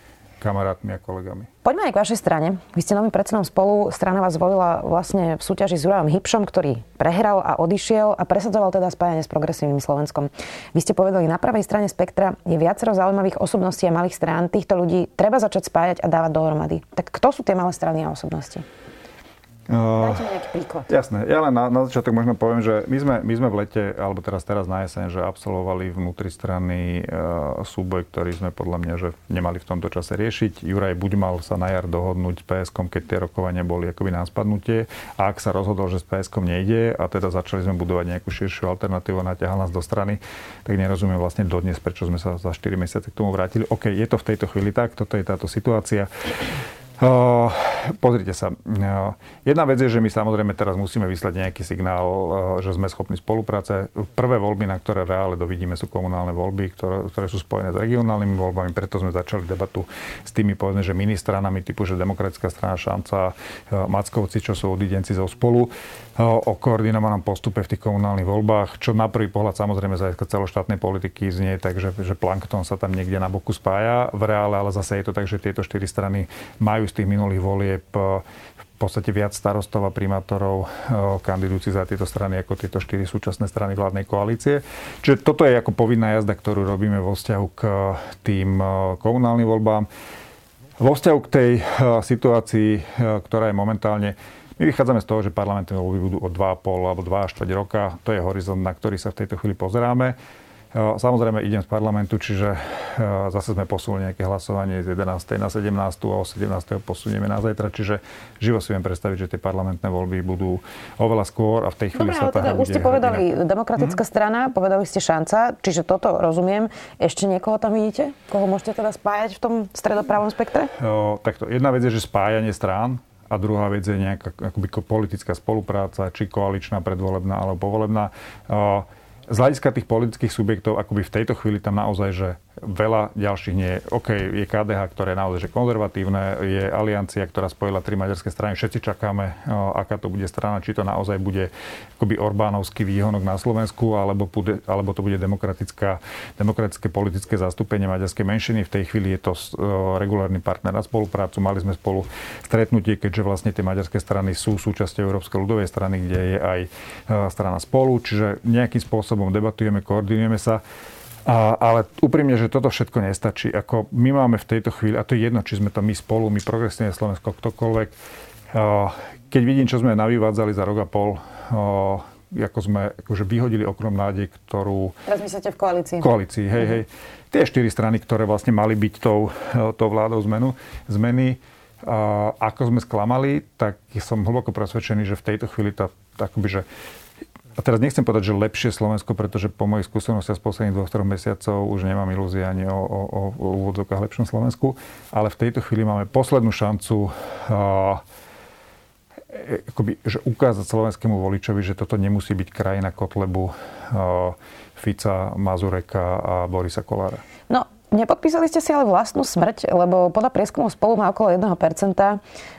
kamarátmi 0.43 0.91
a 0.91 0.99
kolegami. 0.99 1.47
Poďme 1.63 1.87
aj 1.87 1.93
k 1.95 2.01
vašej 2.03 2.19
strane. 2.19 2.59
Vy 2.75 2.83
ste 2.83 2.99
novým 2.99 3.15
predsedom 3.15 3.47
spolu. 3.47 3.87
Strana 3.95 4.19
vás 4.19 4.35
zvolila 4.35 4.83
vlastne 4.83 5.39
v 5.39 5.41
súťaži 5.41 5.79
s 5.79 5.87
Jurajom 5.87 6.11
Hipšom, 6.11 6.43
ktorý 6.43 6.83
prehral 6.99 7.39
a 7.39 7.55
odišiel 7.55 8.11
a 8.11 8.27
presadzoval 8.27 8.75
teda 8.75 8.91
spájanie 8.91 9.23
s 9.23 9.31
progresívnym 9.31 9.79
Slovenskom. 9.79 10.27
Vy 10.75 10.79
ste 10.83 10.91
povedali, 10.91 11.23
na 11.31 11.39
pravej 11.39 11.63
strane 11.63 11.87
spektra 11.87 12.35
je 12.43 12.59
viacero 12.59 12.91
zaujímavých 12.91 13.39
osobností 13.39 13.87
a 13.87 13.95
malých 13.95 14.19
strán. 14.19 14.51
Týchto 14.51 14.75
ľudí 14.75 15.07
treba 15.15 15.39
začať 15.39 15.71
spájať 15.71 15.97
a 16.03 16.11
dávať 16.11 16.31
dohromady. 16.35 16.77
Tak 16.91 17.07
kto 17.15 17.31
sú 17.31 17.41
tie 17.47 17.55
malé 17.55 17.71
strany 17.71 18.03
a 18.03 18.11
osobnosti? 18.11 18.59
Dajte 19.63 20.23
mi 20.27 20.31
nejaký 20.35 20.49
príklad. 20.51 20.83
Jasné. 20.91 21.23
Ja 21.31 21.39
len 21.39 21.55
na, 21.55 21.71
na 21.71 21.87
začiatok 21.87 22.11
možno 22.11 22.35
poviem, 22.35 22.59
že 22.59 22.83
my 22.91 22.97
sme, 22.99 23.15
my 23.23 23.33
sme 23.39 23.47
v 23.47 23.55
lete, 23.63 23.83
alebo 23.95 24.19
teraz 24.19 24.43
teraz 24.43 24.67
na 24.67 24.83
jeseň, 24.83 25.07
že 25.07 25.23
absolvovali 25.23 25.87
vnútri 25.87 26.27
strany 26.27 27.07
uh, 27.07 27.63
súboj, 27.63 28.03
ktorý 28.11 28.35
sme 28.35 28.49
podľa 28.51 28.77
mňa 28.83 28.95
že 28.99 29.09
nemali 29.31 29.63
v 29.63 29.67
tomto 29.67 29.87
čase 29.87 30.19
riešiť. 30.19 30.67
Juraj 30.67 30.99
buď 30.99 31.11
mal 31.15 31.39
sa 31.39 31.55
na 31.55 31.71
jar 31.71 31.87
dohodnúť 31.87 32.43
s 32.43 32.45
PSK, 32.45 32.77
keď 32.91 33.03
tie 33.07 33.17
rokovania 33.23 33.63
boli 33.63 33.87
akoby 33.87 34.11
na 34.11 34.27
spadnutie. 34.27 34.91
A 35.15 35.31
ak 35.31 35.39
sa 35.39 35.55
rozhodol, 35.55 35.87
že 35.87 36.03
s 36.03 36.05
PSK 36.05 36.43
nejde 36.43 36.91
a 36.91 37.07
teda 37.07 37.31
začali 37.31 37.63
sme 37.63 37.79
budovať 37.79 38.19
nejakú 38.19 38.35
širšiu 38.35 38.67
alternatívu 38.67 39.23
a 39.23 39.31
naťahal 39.31 39.63
nás 39.63 39.71
do 39.71 39.79
strany, 39.79 40.19
tak 40.67 40.75
nerozumiem 40.75 41.15
vlastne 41.15 41.47
dodnes, 41.47 41.79
prečo 41.79 42.03
sme 42.03 42.19
sa 42.19 42.35
za 42.35 42.51
4 42.51 42.75
mesiace 42.75 43.07
k 43.07 43.15
tomu 43.15 43.31
vrátili. 43.31 43.63
OK, 43.71 43.87
je 43.87 44.07
to 44.11 44.19
v 44.19 44.27
tejto 44.27 44.51
chvíli 44.51 44.75
tak, 44.75 44.91
toto 44.99 45.15
je 45.15 45.23
táto 45.23 45.47
situácia. 45.47 46.11
Uh, 46.99 47.49
pozrite 48.03 48.31
sa. 48.31 48.51
Uh, 48.53 49.13
jedna 49.43 49.63
vec 49.63 49.81
je, 49.81 49.89
že 49.89 50.03
my 50.03 50.09
samozrejme 50.09 50.53
teraz 50.55 50.77
musíme 50.79 51.09
vyslať 51.09 51.47
nejaký 51.47 51.63
signál, 51.65 52.05
uh, 52.05 52.31
že 52.63 52.73
sme 52.75 52.87
schopní 52.87 53.19
spolupráce. 53.19 53.91
Prvé 54.13 54.37
voľby, 54.37 54.69
na 54.69 54.77
ktoré 54.77 55.03
reále 55.03 55.35
dovidíme, 55.35 55.73
sú 55.75 55.91
komunálne 55.91 56.31
voľby, 56.31 56.73
ktoré, 56.75 56.97
ktoré 57.11 57.27
sú 57.27 57.41
spojené 57.41 57.73
s 57.73 57.77
regionálnymi 57.79 58.35
voľbami, 58.35 58.71
preto 58.71 59.01
sme 59.01 59.11
začali 59.11 59.47
debatu 59.47 59.83
s 60.23 60.31
tými, 60.31 60.55
povedzme, 60.55 60.85
že 60.85 60.95
ministranami 60.95 61.65
typu, 61.65 61.83
že 61.83 61.99
Demokratická 61.99 62.51
strana 62.51 62.75
Šanca, 62.75 63.31
Mackovci, 63.87 64.43
čo 64.43 64.53
sú 64.53 64.75
odidenci 64.75 65.15
zo 65.15 65.25
spolu, 65.29 65.65
o 66.21 66.53
koordinovanom 66.53 67.25
postupe 67.25 67.65
v 67.65 67.73
tých 67.73 67.81
komunálnych 67.81 68.27
voľbách, 68.27 68.77
čo 68.77 68.93
na 68.93 69.09
prvý 69.09 69.33
pohľad 69.33 69.57
samozrejme 69.57 69.97
z 69.97 70.13
celoštátnej 70.13 70.77
politiky 70.77 71.33
znie 71.33 71.57
tak, 71.57 71.81
že, 71.81 71.89
plankton 72.13 72.61
sa 72.61 72.77
tam 72.77 72.93
niekde 72.93 73.17
na 73.17 73.33
boku 73.33 73.49
spája 73.49 74.13
v 74.13 74.29
reále, 74.29 74.61
ale 74.61 74.69
zase 74.69 75.01
je 75.01 75.09
to 75.09 75.13
tak, 75.17 75.25
že 75.25 75.41
tieto 75.41 75.65
štyri 75.65 75.89
strany 75.89 76.29
majú 76.61 76.85
z 76.85 77.01
tých 77.01 77.07
minulých 77.09 77.41
volieb 77.41 77.72
v 77.79 78.21
podstate 78.75 79.15
viac 79.15 79.31
starostov 79.31 79.87
a 79.87 79.95
primátorov 79.95 80.67
kandidujúci 81.23 81.71
za 81.71 81.87
tieto 81.87 82.03
strany 82.03 82.43
ako 82.43 82.59
tieto 82.59 82.83
štyri 82.83 83.07
súčasné 83.07 83.47
strany 83.47 83.79
vládnej 83.79 84.03
koalície. 84.03 84.59
Čiže 84.99 85.23
toto 85.23 85.47
je 85.47 85.55
ako 85.55 85.71
povinná 85.71 86.19
jazda, 86.19 86.35
ktorú 86.35 86.67
robíme 86.67 86.99
vo 86.99 87.15
vzťahu 87.15 87.47
k 87.55 87.61
tým 88.27 88.59
komunálnym 88.99 89.47
voľbám. 89.47 89.87
Vo 90.83 90.91
vzťahu 90.97 91.19
k 91.23 91.31
tej 91.31 91.51
situácii, 92.03 92.71
ktorá 93.23 93.47
je 93.47 93.55
momentálne 93.55 94.09
my 94.53 94.69
vychádzame 94.69 95.01
z 95.01 95.09
toho, 95.09 95.25
že 95.25 95.33
parlamentné 95.33 95.73
voľby 95.73 95.99
budú 95.99 96.17
o 96.21 96.29
2,5 96.29 96.85
alebo 96.85 97.01
2 97.01 97.25
4 97.25 97.49
roka. 97.57 97.97
To 98.05 98.13
je 98.13 98.21
horizont, 98.21 98.61
na 98.61 98.69
ktorý 98.69 99.01
sa 99.01 99.09
v 99.09 99.25
tejto 99.25 99.41
chvíli 99.41 99.57
pozeráme. 99.57 100.13
Samozrejme 100.73 101.45
idem 101.45 101.61
z 101.61 101.69
parlamentu, 101.69 102.17
čiže 102.17 102.57
zase 103.29 103.53
sme 103.53 103.69
posunuli 103.69 104.09
nejaké 104.09 104.25
hlasovanie 104.25 104.81
z 104.81 104.97
11. 104.97 105.37
na 105.37 105.45
17. 105.45 105.69
a 106.09 106.17
o 106.17 106.25
17. 106.25 106.81
posunieme 106.81 107.29
na 107.29 107.37
zajtra, 107.37 107.69
čiže 107.69 108.01
živo 108.41 108.57
si 108.57 108.73
viem 108.73 108.81
predstaviť, 108.81 109.17
že 109.21 109.27
tie 109.37 109.39
parlamentné 109.39 109.85
voľby 109.85 110.25
budú 110.25 110.57
oveľa 110.97 111.29
skôr 111.29 111.61
a 111.65 111.69
v 111.69 111.77
tej 111.77 111.87
chvíli 111.93 112.09
Dobre, 112.09 112.17
sa 112.17 112.33
tá 112.33 112.41
teda 112.41 112.57
už 112.57 112.65
ste 112.73 112.81
povedali 112.81 113.37
inak. 113.37 113.45
demokratická 113.45 114.01
mm-hmm. 114.01 114.17
strana, 114.17 114.39
povedali 114.49 114.81
ste 114.89 114.97
šanca, 114.97 115.61
čiže 115.61 115.85
toto 115.85 116.09
rozumiem. 116.17 116.73
Ešte 116.97 117.29
niekoho 117.29 117.61
tam 117.61 117.77
vidíte? 117.77 118.09
Koho 118.33 118.49
môžete 118.49 118.81
teda 118.81 118.89
spájať 118.89 119.37
v 119.37 119.39
tom 119.45 119.53
stredopravom 119.77 120.33
spektre? 120.33 120.73
O, 120.81 121.21
takto, 121.21 121.53
jedna 121.53 121.69
vec 121.69 121.85
je, 121.85 121.93
že 121.93 122.01
spájanie 122.01 122.49
strán, 122.49 122.97
a 123.29 123.37
druhá 123.41 123.65
vec 123.69 123.81
je 123.81 123.97
nejaká 123.97 124.29
akoby 124.37 124.67
politická 124.85 125.33
spolupráca, 125.33 126.13
či 126.13 126.29
koaličná, 126.29 126.85
predvolebná 126.85 127.41
alebo 127.41 127.57
povolebná. 127.57 128.13
Z 129.27 129.37
hľadiska 129.39 129.71
tých 129.71 129.87
politických 129.87 130.31
subjektov, 130.31 130.79
akoby 130.79 131.01
v 131.03 131.13
tejto 131.13 131.33
chvíli 131.37 131.63
tam 131.63 131.79
naozaj, 131.79 132.09
že 132.11 132.29
veľa 132.61 133.17
ďalších 133.17 133.55
nie. 133.57 133.81
OK, 133.89 134.13
je 134.13 134.45
KDH, 134.45 134.93
ktoré 134.93 135.13
je 135.13 135.19
naozaj 135.19 135.39
že 135.41 135.49
konzervatívne, 135.49 136.37
je 136.45 136.63
aliancia, 136.69 137.25
ktorá 137.25 137.49
spojila 137.49 137.81
tri 137.81 137.97
maďarské 137.97 138.29
strany. 138.29 138.53
Všetci 138.53 138.93
čakáme, 138.93 139.33
aká 139.73 139.97
to 139.97 140.13
bude 140.13 140.29
strana, 140.29 140.61
či 140.61 140.77
to 140.77 140.85
naozaj 140.85 141.17
bude 141.17 141.49
akoby 141.97 142.21
Orbánovský 142.21 142.85
výhonok 142.85 143.25
na 143.25 143.41
Slovensku, 143.41 143.97
alebo, 143.97 144.29
bude, 144.29 144.61
alebo 144.69 144.93
to 144.93 145.01
bude 145.01 145.17
demokratická, 145.17 145.97
demokratické 146.37 146.93
politické 146.93 147.41
zastúpenie 147.41 147.89
maďarskej 147.89 148.21
menšiny. 148.21 148.59
V 148.69 148.73
tej 148.79 148.83
chvíli 148.85 149.17
je 149.17 149.25
to 149.25 149.33
regulárny 149.97 150.37
partner 150.37 150.77
na 150.77 150.85
spoluprácu. 150.85 151.41
Mali 151.41 151.57
sme 151.57 151.73
spolu 151.73 152.05
stretnutie, 152.45 153.01
keďže 153.01 153.25
vlastne 153.25 153.49
tie 153.49 153.65
maďarské 153.65 153.97
strany 153.97 154.37
sú 154.37 154.61
súčasťou 154.61 155.01
Európskej 155.01 155.41
ľudovej 155.41 155.65
strany, 155.65 156.05
kde 156.05 156.21
je 156.21 156.37
aj 156.37 156.59
strana 157.33 157.57
spolu. 157.57 157.97
Čiže 157.97 158.45
nejakým 158.45 158.83
spôsobom 158.83 159.33
debatujeme, 159.33 159.81
koordinujeme 159.81 160.37
sa. 160.37 160.61
A, 161.23 161.55
ale 161.55 161.87
úprimne, 162.03 162.35
že 162.35 162.51
toto 162.51 162.67
všetko 162.67 162.99
nestačí. 162.99 163.47
Ako 163.47 163.87
my 163.95 164.11
máme 164.11 164.35
v 164.35 164.49
tejto 164.49 164.75
chvíli, 164.75 164.99
a 164.99 165.07
to 165.07 165.15
je 165.15 165.23
jedno, 165.23 165.39
či 165.39 165.55
sme 165.55 165.71
to 165.71 165.79
my 165.79 165.95
spolu, 165.95 166.27
my 166.27 166.43
progresívne 166.43 166.91
Slovensko, 166.91 167.31
ktokoľvek, 167.31 167.87
keď 169.31 169.41
vidím, 169.47 169.63
čo 169.63 169.79
sme 169.79 169.95
navyvádzali 169.95 170.51
za 170.51 170.67
rok 170.67 170.83
a 170.83 170.87
pol, 170.87 171.15
ako 172.33 172.59
sme 172.59 172.91
akože 172.97 173.23
vyhodili 173.23 173.63
okrom 173.63 173.95
nádej, 173.95 174.29
ktorú... 174.29 174.91
Teraz 175.07 175.21
myslíte 175.23 175.53
v 175.53 175.57
koalícii. 175.57 175.97
V 176.01 176.05
koalícii, 176.05 176.45
hej, 176.49 176.65
hej. 176.67 176.83
Tie 177.31 177.47
štyri 177.47 177.69
strany, 177.71 178.03
ktoré 178.03 178.27
vlastne 178.27 178.51
mali 178.51 178.75
byť 178.75 178.93
tou, 178.99 179.31
tou 179.79 179.87
vládou 179.87 180.19
zmenu, 180.27 180.57
zmeny, 180.91 181.39
ako 182.39 182.73
sme 182.73 182.79
sklamali, 182.83 183.47
tak 183.55 183.79
som 183.99 184.27
hlboko 184.27 184.51
presvedčený, 184.51 185.07
že 185.07 185.19
v 185.19 185.25
tejto 185.33 185.47
chvíli 185.51 185.71
tá, 185.71 185.87
akoby, 186.19 186.47
že 186.47 186.61
a 187.53 187.59
teraz 187.61 187.77
nechcem 187.77 188.01
povedať, 188.01 188.33
že 188.33 188.41
lepšie 188.41 188.69
Slovensko, 188.73 189.13
pretože 189.13 189.47
po 189.49 189.69
mojich 189.69 189.85
skúsenostiach 189.85 190.37
z 190.37 190.43
posledných 190.43 190.75
dvoch, 190.75 190.89
troch 190.89 191.05
mesiacov 191.05 191.69
už 191.69 191.85
nemám 191.85 192.09
ilúzie 192.09 192.41
ani 192.41 192.65
o, 192.65 192.75
o, 192.75 192.99
o, 193.37 193.69
o 193.69 193.71
lepšom 193.77 194.25
Slovensku, 194.25 194.73
ale 195.13 195.29
v 195.29 195.39
tejto 195.39 195.61
chvíli 195.61 195.85
máme 195.85 196.09
poslednú 196.09 196.49
šancu 196.49 197.09
uh, 197.09 198.01
akoby, 199.73 199.97
že 200.05 200.21
ukázať 200.25 200.65
slovenskému 200.65 201.17
voličovi, 201.17 201.61
že 201.65 201.77
toto 201.77 201.97
nemusí 201.97 202.33
byť 202.37 202.49
krajina 202.53 202.89
Kotlebu, 202.93 203.45
uh, 203.49 203.53
Fica, 204.77 205.33
Mazureka 205.37 206.05
a 206.19 206.33
Borisa 206.51 206.83
Kolára. 206.83 207.21
No, 207.47 207.65
Nepodpísali 207.93 208.49
ste 208.49 208.57
si 208.57 208.73
ale 208.73 208.89
vlastnú 208.89 209.21
smrť, 209.21 209.69
lebo 209.69 210.09
podľa 210.09 210.33
prieskumov 210.33 210.73
spolu 210.73 210.97
má 210.97 211.13
okolo 211.13 211.29
1%. 211.37 211.93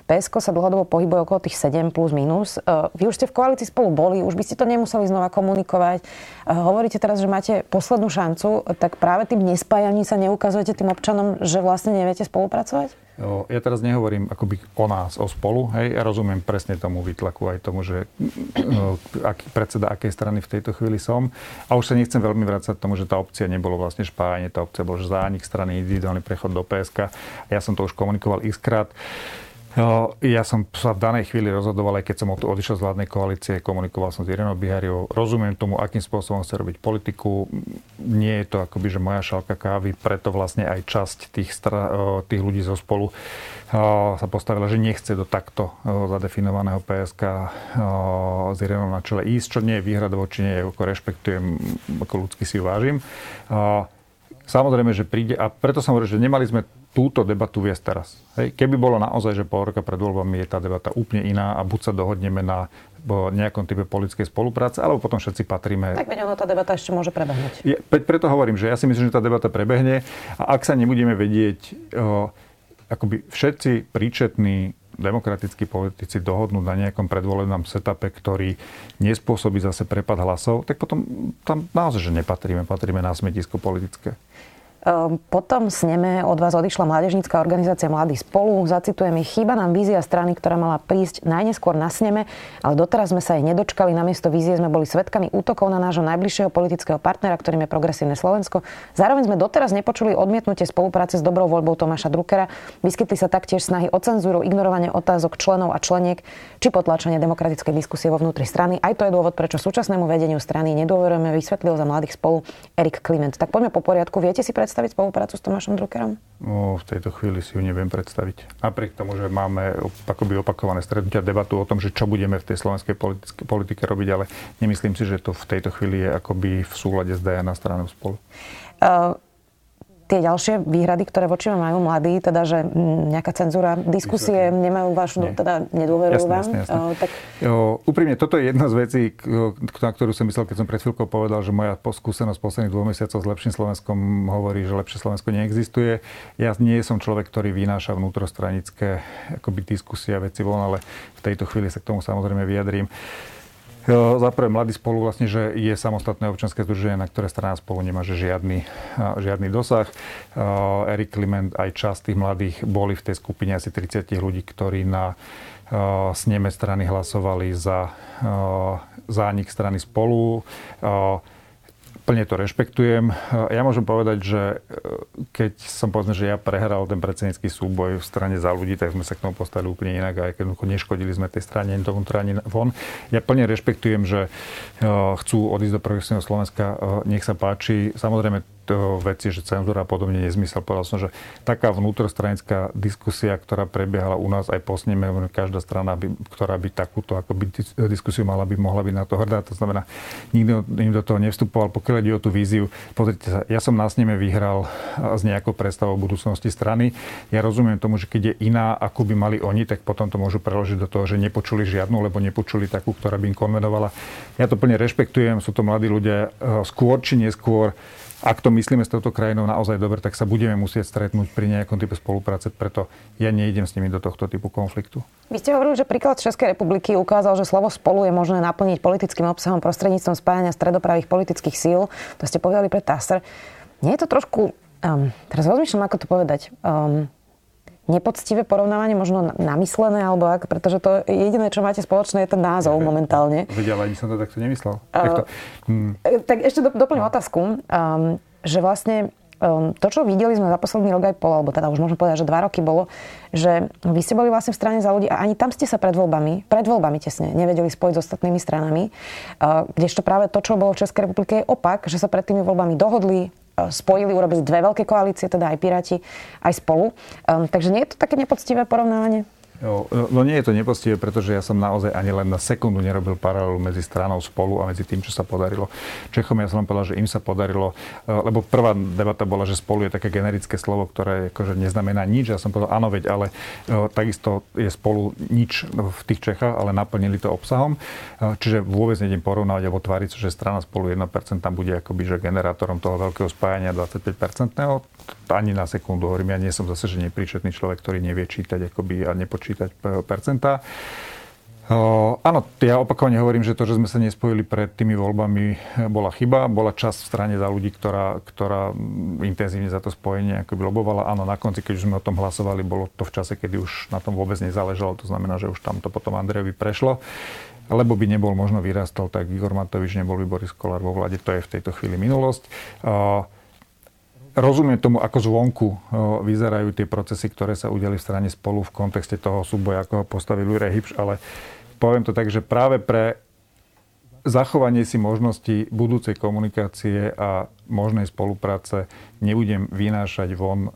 PSK 0.06 0.34
sa 0.38 0.54
dlhodobo 0.54 0.86
pohybuje 0.86 1.26
okolo 1.26 1.42
tých 1.42 1.58
7 1.58 1.90
plus 1.90 2.14
minus. 2.14 2.62
E, 2.62 2.62
vy 2.94 3.10
už 3.10 3.18
ste 3.18 3.26
v 3.26 3.34
koalícii 3.34 3.66
spolu 3.66 3.90
boli, 3.90 4.22
už 4.22 4.38
by 4.38 4.46
ste 4.46 4.54
to 4.54 4.62
nemuseli 4.62 5.10
znova 5.10 5.34
komunikovať. 5.34 6.00
E, 6.00 6.04
hovoríte 6.54 7.02
teraz, 7.02 7.18
že 7.18 7.26
máte 7.26 7.66
poslednú 7.66 8.06
šancu, 8.06 8.62
tak 8.78 8.94
práve 9.02 9.26
tým 9.26 9.42
nespájaním 9.42 10.06
sa 10.06 10.14
neukazujete 10.22 10.70
tým 10.70 10.94
občanom, 10.94 11.42
že 11.42 11.58
vlastne 11.58 11.98
neviete 11.98 12.22
spolupracovať? 12.22 13.03
Ja 13.23 13.61
teraz 13.62 13.78
nehovorím 13.78 14.26
akoby 14.26 14.59
o 14.75 14.87
nás, 14.90 15.23
o 15.23 15.30
spolu. 15.30 15.71
Hej. 15.71 15.94
Ja 15.94 16.02
rozumiem 16.02 16.42
presne 16.42 16.75
tomu 16.75 16.99
výtlaku 16.99 17.47
aj 17.47 17.59
tomu, 17.62 17.87
že 17.87 18.11
aký 19.23 19.47
predseda 19.54 19.87
akej 19.94 20.11
strany 20.11 20.42
v 20.42 20.50
tejto 20.50 20.75
chvíli 20.75 20.99
som. 20.99 21.30
A 21.71 21.78
už 21.78 21.90
sa 21.90 21.94
nechcem 21.94 22.18
veľmi 22.18 22.42
vrácať 22.42 22.75
tomu, 22.75 22.99
že 22.99 23.06
tá 23.06 23.14
opcia 23.14 23.47
nebolo 23.47 23.78
vlastne 23.78 24.02
spájanie, 24.02 24.50
tá 24.50 24.66
opcia 24.66 24.83
bol 24.83 24.99
zánik 24.99 25.47
strany, 25.47 25.78
individuálny 25.87 26.26
prechod 26.26 26.50
do 26.50 26.66
PSK. 26.66 27.06
Ja 27.54 27.62
som 27.62 27.78
to 27.78 27.87
už 27.87 27.94
komunikoval 27.94 28.42
x 28.42 28.59
krát. 28.59 28.90
Ja 30.22 30.46
som 30.46 30.70
sa 30.70 30.94
v 30.94 31.02
danej 31.02 31.34
chvíli 31.34 31.50
rozhodoval, 31.50 31.98
aj 31.98 32.06
keď 32.06 32.16
som 32.22 32.30
odišiel 32.30 32.78
z 32.78 32.84
vládnej 32.86 33.10
koalície, 33.10 33.58
komunikoval 33.58 34.14
som 34.14 34.22
s 34.22 34.30
Irenou 34.30 34.54
Bihariou, 34.54 35.10
rozumiem 35.10 35.58
tomu, 35.58 35.82
akým 35.82 35.98
spôsobom 35.98 36.46
chce 36.46 36.54
robiť 36.62 36.78
politiku. 36.78 37.50
Nie 37.98 38.46
je 38.46 38.54
to 38.54 38.58
akoby, 38.62 38.86
že 38.86 39.02
moja 39.02 39.18
šálka 39.18 39.58
kávy, 39.58 39.98
preto 39.98 40.30
vlastne 40.30 40.62
aj 40.62 40.86
časť 40.86 41.18
tých, 41.34 41.50
stra, 41.50 41.90
tých 42.30 42.38
ľudí 42.38 42.62
zo 42.62 42.78
spolu 42.78 43.10
sa 44.14 44.26
postavila, 44.30 44.70
že 44.70 44.78
nechce 44.78 45.18
do 45.18 45.26
takto 45.26 45.74
zadefinovaného 45.82 46.78
PSK 46.78 47.22
s 48.54 48.58
Irenou 48.62 48.94
na 48.94 49.02
čele 49.02 49.26
ísť, 49.26 49.58
čo 49.58 49.60
nie 49.60 49.82
je 49.82 49.86
výhrada 49.90 50.14
voči 50.14 50.46
nej, 50.46 50.62
ako 50.62 50.82
rešpektujem, 50.86 51.44
ako 51.98 52.14
ľudsky 52.30 52.46
si 52.46 52.62
ju 52.62 52.64
vážim. 52.70 53.02
Samozrejme, 54.44 54.94
že 54.94 55.02
príde, 55.02 55.34
a 55.34 55.50
preto 55.50 55.82
som 55.82 55.98
hovoril, 55.98 56.14
že 56.14 56.22
nemali 56.22 56.46
sme 56.46 56.62
túto 56.94 57.26
debatu 57.26 57.58
viesť 57.58 57.82
teraz. 57.82 58.14
Hej. 58.38 58.54
Keby 58.54 58.78
bolo 58.78 59.02
naozaj, 59.02 59.34
že 59.34 59.44
pol 59.44 59.68
roka 59.68 59.82
pred 59.82 59.98
voľbami 59.98 60.40
je 60.40 60.46
tá 60.46 60.62
debata 60.62 60.94
úplne 60.94 61.26
iná 61.26 61.58
a 61.58 61.66
buď 61.66 61.90
sa 61.90 61.92
dohodneme 61.92 62.40
na 62.40 62.70
nejakom 63.04 63.68
type 63.68 63.84
politickej 63.84 64.32
spolupráce, 64.32 64.80
alebo 64.80 64.96
potom 65.02 65.20
všetci 65.20 65.44
patríme. 65.44 65.92
Tak 65.92 66.08
veď 66.08 66.24
ono 66.24 66.40
tá 66.40 66.48
debata 66.48 66.72
ešte 66.72 66.88
môže 66.88 67.12
prebehnúť. 67.12 67.60
Ja, 67.60 67.76
preto 67.84 68.32
hovorím, 68.32 68.56
že 68.56 68.72
ja 68.72 68.80
si 68.80 68.88
myslím, 68.88 69.12
že 69.12 69.16
tá 69.18 69.20
debata 69.20 69.52
prebehne 69.52 70.00
a 70.40 70.56
ak 70.56 70.64
sa 70.64 70.72
nebudeme 70.72 71.12
vedieť 71.12 71.60
o, 71.92 72.32
akoby 72.88 73.28
všetci 73.28 73.92
príčetní 73.92 74.72
demokratickí 74.94 75.66
politici 75.66 76.22
dohodnúť 76.22 76.64
na 76.64 76.74
nejakom 76.86 77.10
predvolebnom 77.10 77.66
setupe, 77.66 78.08
ktorý 78.08 78.54
nespôsobí 79.02 79.58
zase 79.58 79.84
prepad 79.84 80.22
hlasov, 80.22 80.64
tak 80.64 80.78
potom 80.78 81.04
tam 81.42 81.66
naozaj, 81.74 82.08
že 82.08 82.12
nepatríme, 82.14 82.64
patríme 82.64 83.02
na 83.02 83.12
smetisko 83.12 83.58
politické. 83.58 84.14
Ehm, 84.84 85.16
potom 85.32 85.72
sneme 85.72 86.20
od 86.20 86.36
vás 86.36 86.52
odišla 86.52 86.84
mládežnícka 86.84 87.40
organizácia 87.40 87.88
Mladí 87.88 88.20
spolu. 88.20 88.60
Zacitujem 88.68 89.16
ich, 89.16 89.32
chýba 89.32 89.56
nám 89.56 89.72
vízia 89.72 90.04
strany, 90.04 90.36
ktorá 90.36 90.60
mala 90.60 90.76
prísť 90.76 91.24
najneskôr 91.24 91.72
na 91.72 91.88
sneme, 91.88 92.28
ale 92.60 92.76
doteraz 92.76 93.16
sme 93.16 93.24
sa 93.24 93.40
jej 93.40 93.44
nedočkali. 93.48 93.96
Namiesto 93.96 94.28
vízie 94.28 94.60
sme 94.60 94.68
boli 94.68 94.84
svetkami 94.84 95.32
útokov 95.32 95.72
na 95.72 95.80
nášho 95.80 96.04
najbližšieho 96.04 96.52
politického 96.52 97.00
partnera, 97.00 97.32
ktorým 97.40 97.64
je 97.64 97.68
Progresívne 97.72 98.12
Slovensko. 98.12 98.60
Zároveň 98.92 99.24
sme 99.24 99.40
doteraz 99.40 99.72
nepočuli 99.72 100.12
odmietnutie 100.12 100.68
spolupráce 100.68 101.16
s 101.16 101.24
dobrou 101.24 101.48
voľbou 101.48 101.80
Tomáša 101.80 102.12
Druckera. 102.12 102.52
Vyskytli 102.84 103.16
sa 103.16 103.32
taktiež 103.32 103.64
snahy 103.64 103.88
o 103.88 103.96
cenzúru, 104.04 104.44
ignorovanie 104.44 104.92
otázok 104.92 105.40
členov 105.40 105.72
a 105.72 105.80
členiek 105.80 106.20
či 106.60 106.68
potlačenie 106.68 107.16
demokratickej 107.16 107.72
diskusie 107.72 108.12
vo 108.12 108.20
vnútri 108.20 108.44
strany. 108.44 108.76
Aj 108.84 108.92
to 108.92 109.08
je 109.08 109.16
dôvod, 109.16 109.32
prečo 109.32 109.56
súčasnému 109.56 110.04
vedeniu 110.04 110.36
strany 110.36 110.76
nedôverujeme, 110.76 111.32
vysvetlil 111.32 111.72
za 111.80 111.88
mladých 111.88 112.20
spolu 112.20 112.44
Erik 112.76 113.00
Kliment. 113.00 113.32
Tak 113.40 113.48
poďme 113.48 113.72
po 113.72 113.80
poriadku. 113.80 114.20
Viete 114.20 114.44
si 114.44 114.52
predstaviť 114.52 114.73
predstaviť 114.74 114.98
spoluprácu 114.98 115.38
s 115.38 115.44
Tomášom 115.46 115.78
Druckerom? 115.78 116.18
No, 116.42 116.74
v 116.82 116.84
tejto 116.90 117.14
chvíli 117.14 117.38
si 117.46 117.54
ju 117.54 117.62
neviem 117.62 117.86
predstaviť. 117.86 118.58
Napriek 118.58 118.98
tomu, 118.98 119.14
že 119.14 119.30
máme 119.30 119.70
akoby 120.10 120.42
opakované 120.42 120.82
stretnutia, 120.82 121.22
debatu 121.22 121.62
o 121.62 121.68
tom, 121.68 121.78
že 121.78 121.94
čo 121.94 122.10
budeme 122.10 122.42
v 122.42 122.46
tej 122.50 122.58
slovenskej 122.58 122.98
politike, 122.98 123.46
politike 123.46 123.86
robiť, 123.86 124.08
ale 124.10 124.26
nemyslím 124.58 124.98
si, 124.98 125.06
že 125.06 125.22
to 125.22 125.30
v 125.30 125.46
tejto 125.46 125.70
chvíli 125.70 126.02
je 126.02 126.10
akoby 126.10 126.66
v 126.66 126.74
súlade 126.74 127.14
s 127.14 127.22
DNA 127.22 127.54
stranou 127.54 127.86
spolu. 127.86 128.18
Uh, 128.82 129.14
tie 130.14 130.23
ďalšie 130.23 130.62
výhrady, 130.62 131.02
ktoré 131.11 131.26
voči 131.26 131.50
vám 131.50 131.66
majú 131.66 131.83
mladí, 131.83 132.23
teda, 132.23 132.47
že 132.47 132.62
nejaká 133.11 133.35
cenzúra, 133.35 133.75
diskusie 133.75 134.54
nemajú 134.54 134.94
vašu, 134.94 135.26
Nie. 135.26 135.35
teda 135.35 135.66
nedôverujú 135.75 136.26
vám. 136.30 136.47
Jasne, 136.47 136.59
jasne. 136.62 136.78
O, 136.78 136.94
tak... 136.94 137.11
o, 137.42 137.83
úprimne, 137.83 138.14
toto 138.14 138.38
je 138.38 138.54
jedna 138.54 138.71
z 138.71 138.75
vecí, 138.78 139.02
na 139.83 139.90
ktorú 139.90 140.14
som 140.14 140.30
myslel, 140.30 140.47
keď 140.47 140.56
som 140.62 140.66
pred 140.71 140.78
chvíľkou 140.78 141.11
povedal, 141.11 141.42
že 141.42 141.50
moja 141.50 141.75
skúsenosť 141.75 142.38
posledných 142.38 142.71
dvoch 142.71 142.87
mesiacov 142.87 143.18
s 143.18 143.26
lepším 143.26 143.52
Slovenskom 143.54 143.99
hovorí, 144.30 144.62
že 144.62 144.78
lepšie 144.78 145.02
Slovensko 145.02 145.35
neexistuje. 145.35 145.99
Ja 146.38 146.54
nie 146.62 146.78
som 146.87 147.02
človek, 147.02 147.26
ktorý 147.26 147.50
vynáša 147.50 147.99
vnútrostranické 147.99 149.02
akoby 149.42 149.66
diskusie 149.66 150.14
a 150.14 150.23
veci 150.23 150.47
von, 150.47 150.62
ale 150.62 150.78
v 151.18 151.21
tejto 151.26 151.50
chvíli 151.50 151.66
sa 151.66 151.83
k 151.83 151.90
tomu 151.90 151.99
samozrejme 151.99 152.47
vyjadrím. 152.47 152.87
Za 153.92 154.30
prvé, 154.32 154.48
mladý 154.48 154.72
spolu 154.72 155.04
vlastne, 155.04 155.28
že 155.28 155.52
je 155.60 155.76
samostatné 155.76 156.32
občanské 156.32 156.64
združenie, 156.64 156.96
na 156.96 157.04
ktoré 157.04 157.28
strana 157.28 157.52
spolu 157.52 157.84
nemá 157.84 158.00
žiadny, 158.00 158.64
žiadny 158.96 159.52
dosah. 159.52 159.84
Erik 160.88 161.12
Kliment 161.12 161.52
aj 161.52 161.68
časť 161.76 162.08
tých 162.08 162.16
mladých 162.16 162.56
boli 162.64 162.96
v 162.96 163.04
tej 163.04 163.20
skupine 163.20 163.52
asi 163.52 163.68
30 163.68 164.08
ľudí, 164.16 164.40
ktorí 164.40 164.88
na 164.88 165.12
sneme 166.16 166.48
strany 166.48 166.88
hlasovali 166.88 167.52
za 167.52 167.92
zánik 169.04 169.52
strany 169.52 169.76
spolu 169.76 170.40
plne 172.04 172.28
to 172.28 172.37
rešpektujem. 172.37 173.11
Ja 173.49 173.64
môžem 173.64 173.82
povedať, 173.82 174.18
že 174.20 174.42
e, 174.44 174.56
keď 175.32 175.56
som 175.56 175.88
povedzme, 175.88 176.12
že 176.12 176.28
ja 176.28 176.37
prehral 176.37 176.84
ten 176.84 177.00
predsednícky 177.00 177.49
súboj 177.49 177.99
v 177.99 178.04
strane 178.04 178.37
za 178.37 178.52
ľudí, 178.52 178.76
tak 178.76 178.92
sme 178.92 179.02
sa 179.02 179.16
k 179.16 179.25
tomu 179.25 179.32
postavili 179.32 179.73
úplne 179.73 179.96
inak 179.96 180.14
aj 180.20 180.32
keď 180.37 180.44
neškodili 180.52 181.11
sme 181.16 181.32
tej 181.32 181.42
strane 181.42 181.73
ani 181.73 181.80
dovnútra, 181.80 182.20
ani 182.20 182.38
von. 182.44 182.76
Ja 183.08 183.25
plne 183.25 183.49
rešpektujem, 183.49 184.04
že 184.04 184.28
e, 184.28 184.87
chcú 185.25 185.49
odísť 185.49 185.75
do 185.76 185.84
progresívneho 185.84 186.25
Slovenska, 186.25 186.76
e, 186.76 187.08
nech 187.08 187.25
sa 187.25 187.32
páči. 187.32 187.96
Samozrejme, 187.96 188.53
to 188.64 188.99
veci, 188.99 189.28
že 189.28 189.44
cenzúra 189.44 189.85
a 189.85 189.88
podobne 189.88 190.25
nezmysel. 190.25 190.64
Povedal 190.64 190.87
som, 190.88 190.99
že 190.99 191.12
taká 191.44 191.71
vnútrostranická 191.71 192.73
diskusia, 192.73 193.37
ktorá 193.37 193.68
prebiehala 193.68 194.16
u 194.16 194.26
nás 194.26 194.49
aj 194.49 194.61
po 194.64 194.80
sneme, 194.80 195.06
každá 195.28 195.61
strana, 195.61 195.94
by, 195.94 196.16
ktorá 196.33 196.56
by 196.56 196.68
takúto 196.73 197.21
ako 197.21 197.37
by 197.37 197.44
diskusiu 197.87 198.25
mala 198.25 198.49
by 198.49 198.56
mohla 198.56 198.83
byť 198.83 198.94
na 198.97 199.04
to 199.04 199.21
hrdá. 199.21 199.44
To 199.47 199.54
znamená, 199.54 199.85
nikto 200.33 200.64
im 200.66 200.92
do 200.92 201.02
toho 201.04 201.21
nevstupoval, 201.21 201.68
pokiaľ 201.71 201.97
ide 202.00 202.12
o 202.16 202.23
tú 202.23 202.33
víziu. 202.33 202.73
Pozrite 202.97 203.26
sa, 203.28 203.40
ja 203.47 203.61
som 203.61 203.76
na 203.76 203.87
sneme 203.87 204.16
vyhral 204.16 204.66
s 204.97 205.23
nejakou 205.23 205.52
predstavou 205.52 206.00
budúcnosti 206.00 206.49
strany. 206.49 206.97
Ja 207.28 207.44
rozumiem 207.44 207.76
tomu, 207.76 208.00
že 208.00 208.09
keď 208.09 208.35
je 208.35 208.35
iná, 208.49 208.73
ako 208.75 209.04
by 209.04 209.14
mali 209.14 209.37
oni, 209.44 209.68
tak 209.68 209.85
potom 209.85 210.09
to 210.09 210.16
môžu 210.16 210.40
preložiť 210.40 210.80
do 210.80 210.88
toho, 210.88 211.04
že 211.04 211.21
nepočuli 211.21 211.68
žiadnu, 211.68 212.00
lebo 212.00 212.23
nepočuli 212.23 212.66
takú, 212.71 212.97
ktorá 212.97 213.21
by 213.21 213.30
im 213.30 213.37
konvenovala. 213.37 213.92
Ja 214.40 214.49
to 214.49 214.56
plne 214.59 214.80
rešpektujem, 214.80 215.38
sú 215.44 215.52
to 215.52 215.66
mladí 215.66 215.87
ľudia, 215.90 216.30
e, 216.40 216.62
skôr 216.66 216.99
či 217.02 217.21
neskôr 217.21 217.76
ak 218.24 218.40
to 218.40 218.48
myslíme 218.48 218.80
s 218.80 218.88
touto 218.88 219.12
krajinou 219.12 219.44
naozaj 219.44 219.76
dobre, 219.76 220.00
tak 220.00 220.16
sa 220.16 220.24
budeme 220.24 220.56
musieť 220.56 220.88
stretnúť 220.88 221.28
pri 221.36 221.44
nejakom 221.44 221.76
type 221.76 221.92
spolupráce, 221.92 222.48
preto 222.48 222.88
ja 223.20 223.28
nejdem 223.28 223.68
s 223.68 223.76
nimi 223.76 223.92
do 223.92 224.00
tohto 224.00 224.24
typu 224.24 224.48
konfliktu. 224.48 225.04
Vy 225.28 225.44
ste 225.44 225.52
hovorili, 225.52 225.76
že 225.76 225.84
príklad 225.84 226.16
Českej 226.16 226.56
republiky 226.56 226.96
ukázal, 226.96 227.36
že 227.36 227.44
slovo 227.44 227.68
spolu 227.68 228.08
je 228.08 228.12
možné 228.16 228.40
naplniť 228.40 228.80
politickým 228.80 229.28
obsahom 229.28 229.60
prostredníctvom 229.60 230.16
spájania 230.16 230.56
stredopravých 230.56 231.04
politických 231.04 231.52
síl. 231.52 231.92
To 231.92 232.24
ste 232.24 232.40
povedali 232.40 232.72
pre 232.72 232.80
TASR. 232.80 233.20
Nie 233.84 234.00
je 234.00 234.08
to 234.08 234.08
trošku, 234.08 234.56
um, 234.80 235.12
teraz 235.28 235.44
rozmýšľam, 235.44 235.84
ako 235.84 235.96
to 236.00 236.06
povedať, 236.08 236.40
um, 236.64 237.12
nepoctivé 237.84 238.48
porovnávanie, 238.48 238.96
možno 238.96 239.36
namyslené, 239.36 240.00
alebo 240.00 240.24
ak, 240.28 240.48
pretože 240.48 240.80
to 240.80 241.04
jediné, 241.04 241.52
čo 241.52 241.60
máte 241.60 241.84
spoločné, 241.84 242.24
je 242.24 242.32
ten 242.32 242.40
názov 242.40 242.80
ja, 242.80 242.84
momentálne. 242.84 243.44
Vedia, 243.52 243.76
ale 243.76 243.92
ani 243.92 243.96
som 243.96 244.08
to 244.08 244.16
takto 244.16 244.40
nemyslel. 244.40 244.80
Uh, 244.90 244.96
takto. 244.96 245.22
Hmm. 245.68 245.92
Tak 246.00 246.38
ešte 246.40 246.60
do, 246.64 246.70
doplním 246.72 247.04
no. 247.04 247.10
otázku, 247.12 247.40
um, 247.40 248.16
že 248.40 248.58
vlastne 248.64 249.12
um, 249.44 249.76
to, 249.76 249.86
čo 249.92 250.08
videli 250.08 250.32
sme 250.32 250.48
za 250.48 250.56
posledný 250.56 250.96
rok 250.96 251.12
aj 251.12 251.14
pol, 251.20 251.32
alebo 251.36 251.52
teda 251.52 251.68
už 251.68 251.80
môžem 251.84 252.00
povedať, 252.00 252.24
že 252.24 252.28
dva 252.28 252.48
roky 252.48 252.64
bolo, 252.64 252.88
že 253.36 253.68
vy 253.84 254.00
ste 254.00 254.16
boli 254.16 254.32
vlastne 254.32 254.56
v 254.56 254.60
strane 254.64 254.78
za 254.80 254.88
ľudí 254.88 255.12
a 255.12 255.20
ani 255.20 255.36
tam 255.36 255.52
ste 255.52 255.68
sa 255.68 255.76
pred 255.76 255.92
voľbami, 255.92 256.48
pred 256.48 256.64
voľbami 256.64 256.96
tesne, 257.04 257.36
nevedeli 257.36 257.68
spojiť 257.68 257.94
s 257.96 258.02
ostatnými 258.08 258.40
stranami, 258.40 258.88
uh, 259.44 259.68
kdežto 259.76 260.00
práve 260.00 260.32
to, 260.32 260.40
čo 260.40 260.56
bolo 260.56 260.72
v 260.72 260.80
Českej 260.80 261.04
republike, 261.04 261.44
je 261.44 261.48
opak, 261.48 261.84
že 261.92 262.00
sa 262.00 262.08
pred 262.08 262.24
tými 262.24 262.40
voľbami 262.40 262.80
dohodli, 262.80 263.28
spojili, 263.70 264.11
urobili 264.11 264.42
dve 264.42 264.62
veľké 264.62 264.82
koalície, 264.82 265.30
teda 265.30 265.54
aj 265.54 265.58
Piráti, 265.62 265.96
aj 266.42 266.52
spolu. 266.58 266.90
Um, 267.26 267.46
takže 267.46 267.70
nie 267.70 267.87
je 267.87 267.94
to 267.94 268.00
také 268.00 268.18
nepoctivé 268.18 268.66
porovnávanie? 268.66 269.23
No, 269.62 269.87
no 269.90 270.26
nie 270.26 270.34
je 270.42 270.50
to 270.50 270.52
nepoctivé, 270.52 270.99
pretože 270.99 271.30
ja 271.30 271.38
som 271.38 271.54
naozaj 271.54 271.94
ani 271.94 272.11
len 272.11 272.26
na 272.26 272.42
sekundu 272.42 272.82
nerobil 272.82 273.14
paralelu 273.14 273.54
medzi 273.62 273.87
stranou 273.87 274.18
spolu 274.18 274.58
a 274.58 274.66
medzi 274.66 274.82
tým, 274.82 274.99
čo 274.99 275.14
sa 275.14 275.23
podarilo. 275.23 275.70
Čechom 276.11 276.42
ja 276.42 276.50
som 276.50 276.58
len 276.58 276.66
povedal, 276.66 276.90
že 276.90 276.99
im 276.99 277.06
sa 277.06 277.23
podarilo, 277.23 277.70
e, 278.02 278.11
lebo 278.11 278.42
prvá 278.42 278.75
debata 278.75 279.23
bola, 279.23 279.46
že 279.46 279.54
spolu 279.54 279.87
je 279.87 279.94
také 279.94 280.11
generické 280.11 280.58
slovo, 280.58 280.90
ktoré 280.90 281.30
akože 281.30 281.54
neznamená 281.54 282.02
nič. 282.02 282.34
Ja 282.34 282.38
som 282.42 282.50
povedal, 282.50 282.75
áno, 282.75 282.90
veď, 282.90 283.04
ale 283.06 283.30
e, 283.70 283.87
takisto 283.94 284.42
je 284.58 284.66
spolu 284.66 285.14
nič 285.30 285.70
v 285.70 286.00
tých 286.02 286.34
Čechách, 286.34 286.58
ale 286.58 286.75
naplnili 286.75 287.23
to 287.23 287.30
obsahom. 287.30 287.78
E, 288.18 288.34
čiže 288.42 288.58
vôbec 288.58 288.99
nejdem 288.99 289.23
porovnávať 289.23 289.70
alebo 289.70 289.78
tváriť, 289.78 290.18
že 290.18 290.34
strana 290.34 290.66
spolu 290.66 290.90
1% 290.90 291.38
tam 291.38 291.54
bude 291.54 291.78
akoby, 291.78 292.02
že 292.02 292.16
generátorom 292.18 292.82
toho 292.82 292.99
veľkého 292.99 293.30
spájania 293.30 293.70
25-percentného. 293.70 294.93
Ani 295.32 295.56
na 295.56 295.64
sekundu 295.64 296.11
hovorím, 296.11 296.37
ja 296.37 296.42
nie 296.42 296.52
som 296.52 296.68
zase, 296.68 296.90
že 296.90 297.00
nepríčetný 297.00 297.49
človek, 297.49 297.80
ktorý 297.80 298.02
nevie 298.04 298.28
čítať 298.28 298.68
akoby, 298.68 299.08
a 299.08 299.16
nepočítať 299.16 299.70
počítať 299.75 300.04
percentá. 300.04 300.64
Uh, 301.64 302.20
áno, 302.20 302.44
ja 302.61 302.76
opakovane 302.76 303.16
hovorím, 303.16 303.40
že 303.40 303.56
to, 303.56 303.64
že 303.64 303.80
sme 303.80 303.88
sa 303.88 303.96
nespojili 303.96 304.44
pred 304.44 304.68
tými 304.76 304.92
voľbami, 305.00 305.56
bola 305.88 306.12
chyba. 306.12 306.44
Bola 306.44 306.76
časť 306.76 306.99
v 307.00 307.08
strane 307.08 307.34
za 307.40 307.49
ľudí, 307.49 307.73
ktorá, 307.73 308.20
ktorá 308.20 308.76
intenzívne 309.25 309.73
za 309.73 309.80
to 309.80 309.88
spojenie 309.88 310.44
akoby 310.44 310.61
lobovala. 310.61 311.08
Áno, 311.08 311.25
na 311.25 311.40
konci, 311.40 311.64
keď 311.64 311.80
už 311.80 311.84
sme 311.88 311.96
o 311.96 312.04
tom 312.04 312.20
hlasovali, 312.20 312.61
bolo 312.61 312.92
to 312.92 313.08
v 313.08 313.14
čase, 313.16 313.40
kedy 313.40 313.56
už 313.56 313.88
na 313.88 313.96
tom 313.96 314.12
vôbec 314.12 314.37
nezáležalo. 314.44 315.00
To 315.00 315.08
znamená, 315.08 315.40
že 315.40 315.49
už 315.49 315.64
tam 315.64 315.80
to 315.80 315.88
potom 315.88 316.20
Andrejovi 316.20 316.52
prešlo. 316.52 317.00
Lebo 317.73 317.96
by 317.96 318.12
nebol 318.12 318.37
možno 318.37 318.61
vyrastol, 318.61 319.08
tak 319.08 319.32
Igor 319.32 319.56
Matovič 319.56 319.96
nebol 319.96 320.20
by 320.20 320.28
Boris 320.28 320.52
Kolár 320.52 320.84
vo 320.84 320.92
vláde. 320.92 321.16
To 321.16 321.32
je 321.32 321.40
v 321.40 321.49
tejto 321.49 321.73
chvíli 321.73 321.96
minulosť. 321.96 322.44
Uh, 322.84 323.25
rozumiem 324.34 324.78
tomu, 324.78 324.98
ako 324.98 325.18
zvonku 325.18 325.68
vyzerajú 326.26 326.74
tie 326.74 326.86
procesy, 326.86 327.30
ktoré 327.30 327.54
sa 327.54 327.70
udeli 327.70 327.98
v 327.98 328.04
strane 328.04 328.28
spolu 328.30 328.66
v 328.66 328.74
kontexte 328.74 329.18
toho 329.18 329.46
súboja, 329.46 329.86
ako 329.86 330.02
ho 330.02 330.04
postavil 330.06 330.46
Juraj 330.50 330.74
Hipš, 330.74 330.92
ale 330.98 331.22
poviem 331.78 332.02
to 332.02 332.12
tak, 332.14 332.28
že 332.28 332.42
práve 332.42 332.82
pre 332.82 333.18
zachovanie 334.24 334.82
si 334.82 334.96
možnosti 334.96 335.68
budúcej 335.68 336.16
komunikácie 336.16 337.12
a 337.14 337.46
možnej 337.68 338.09
spolupráce 338.09 338.90
nebudem 339.20 339.68
vynášať 339.68 340.32
von 340.35 340.72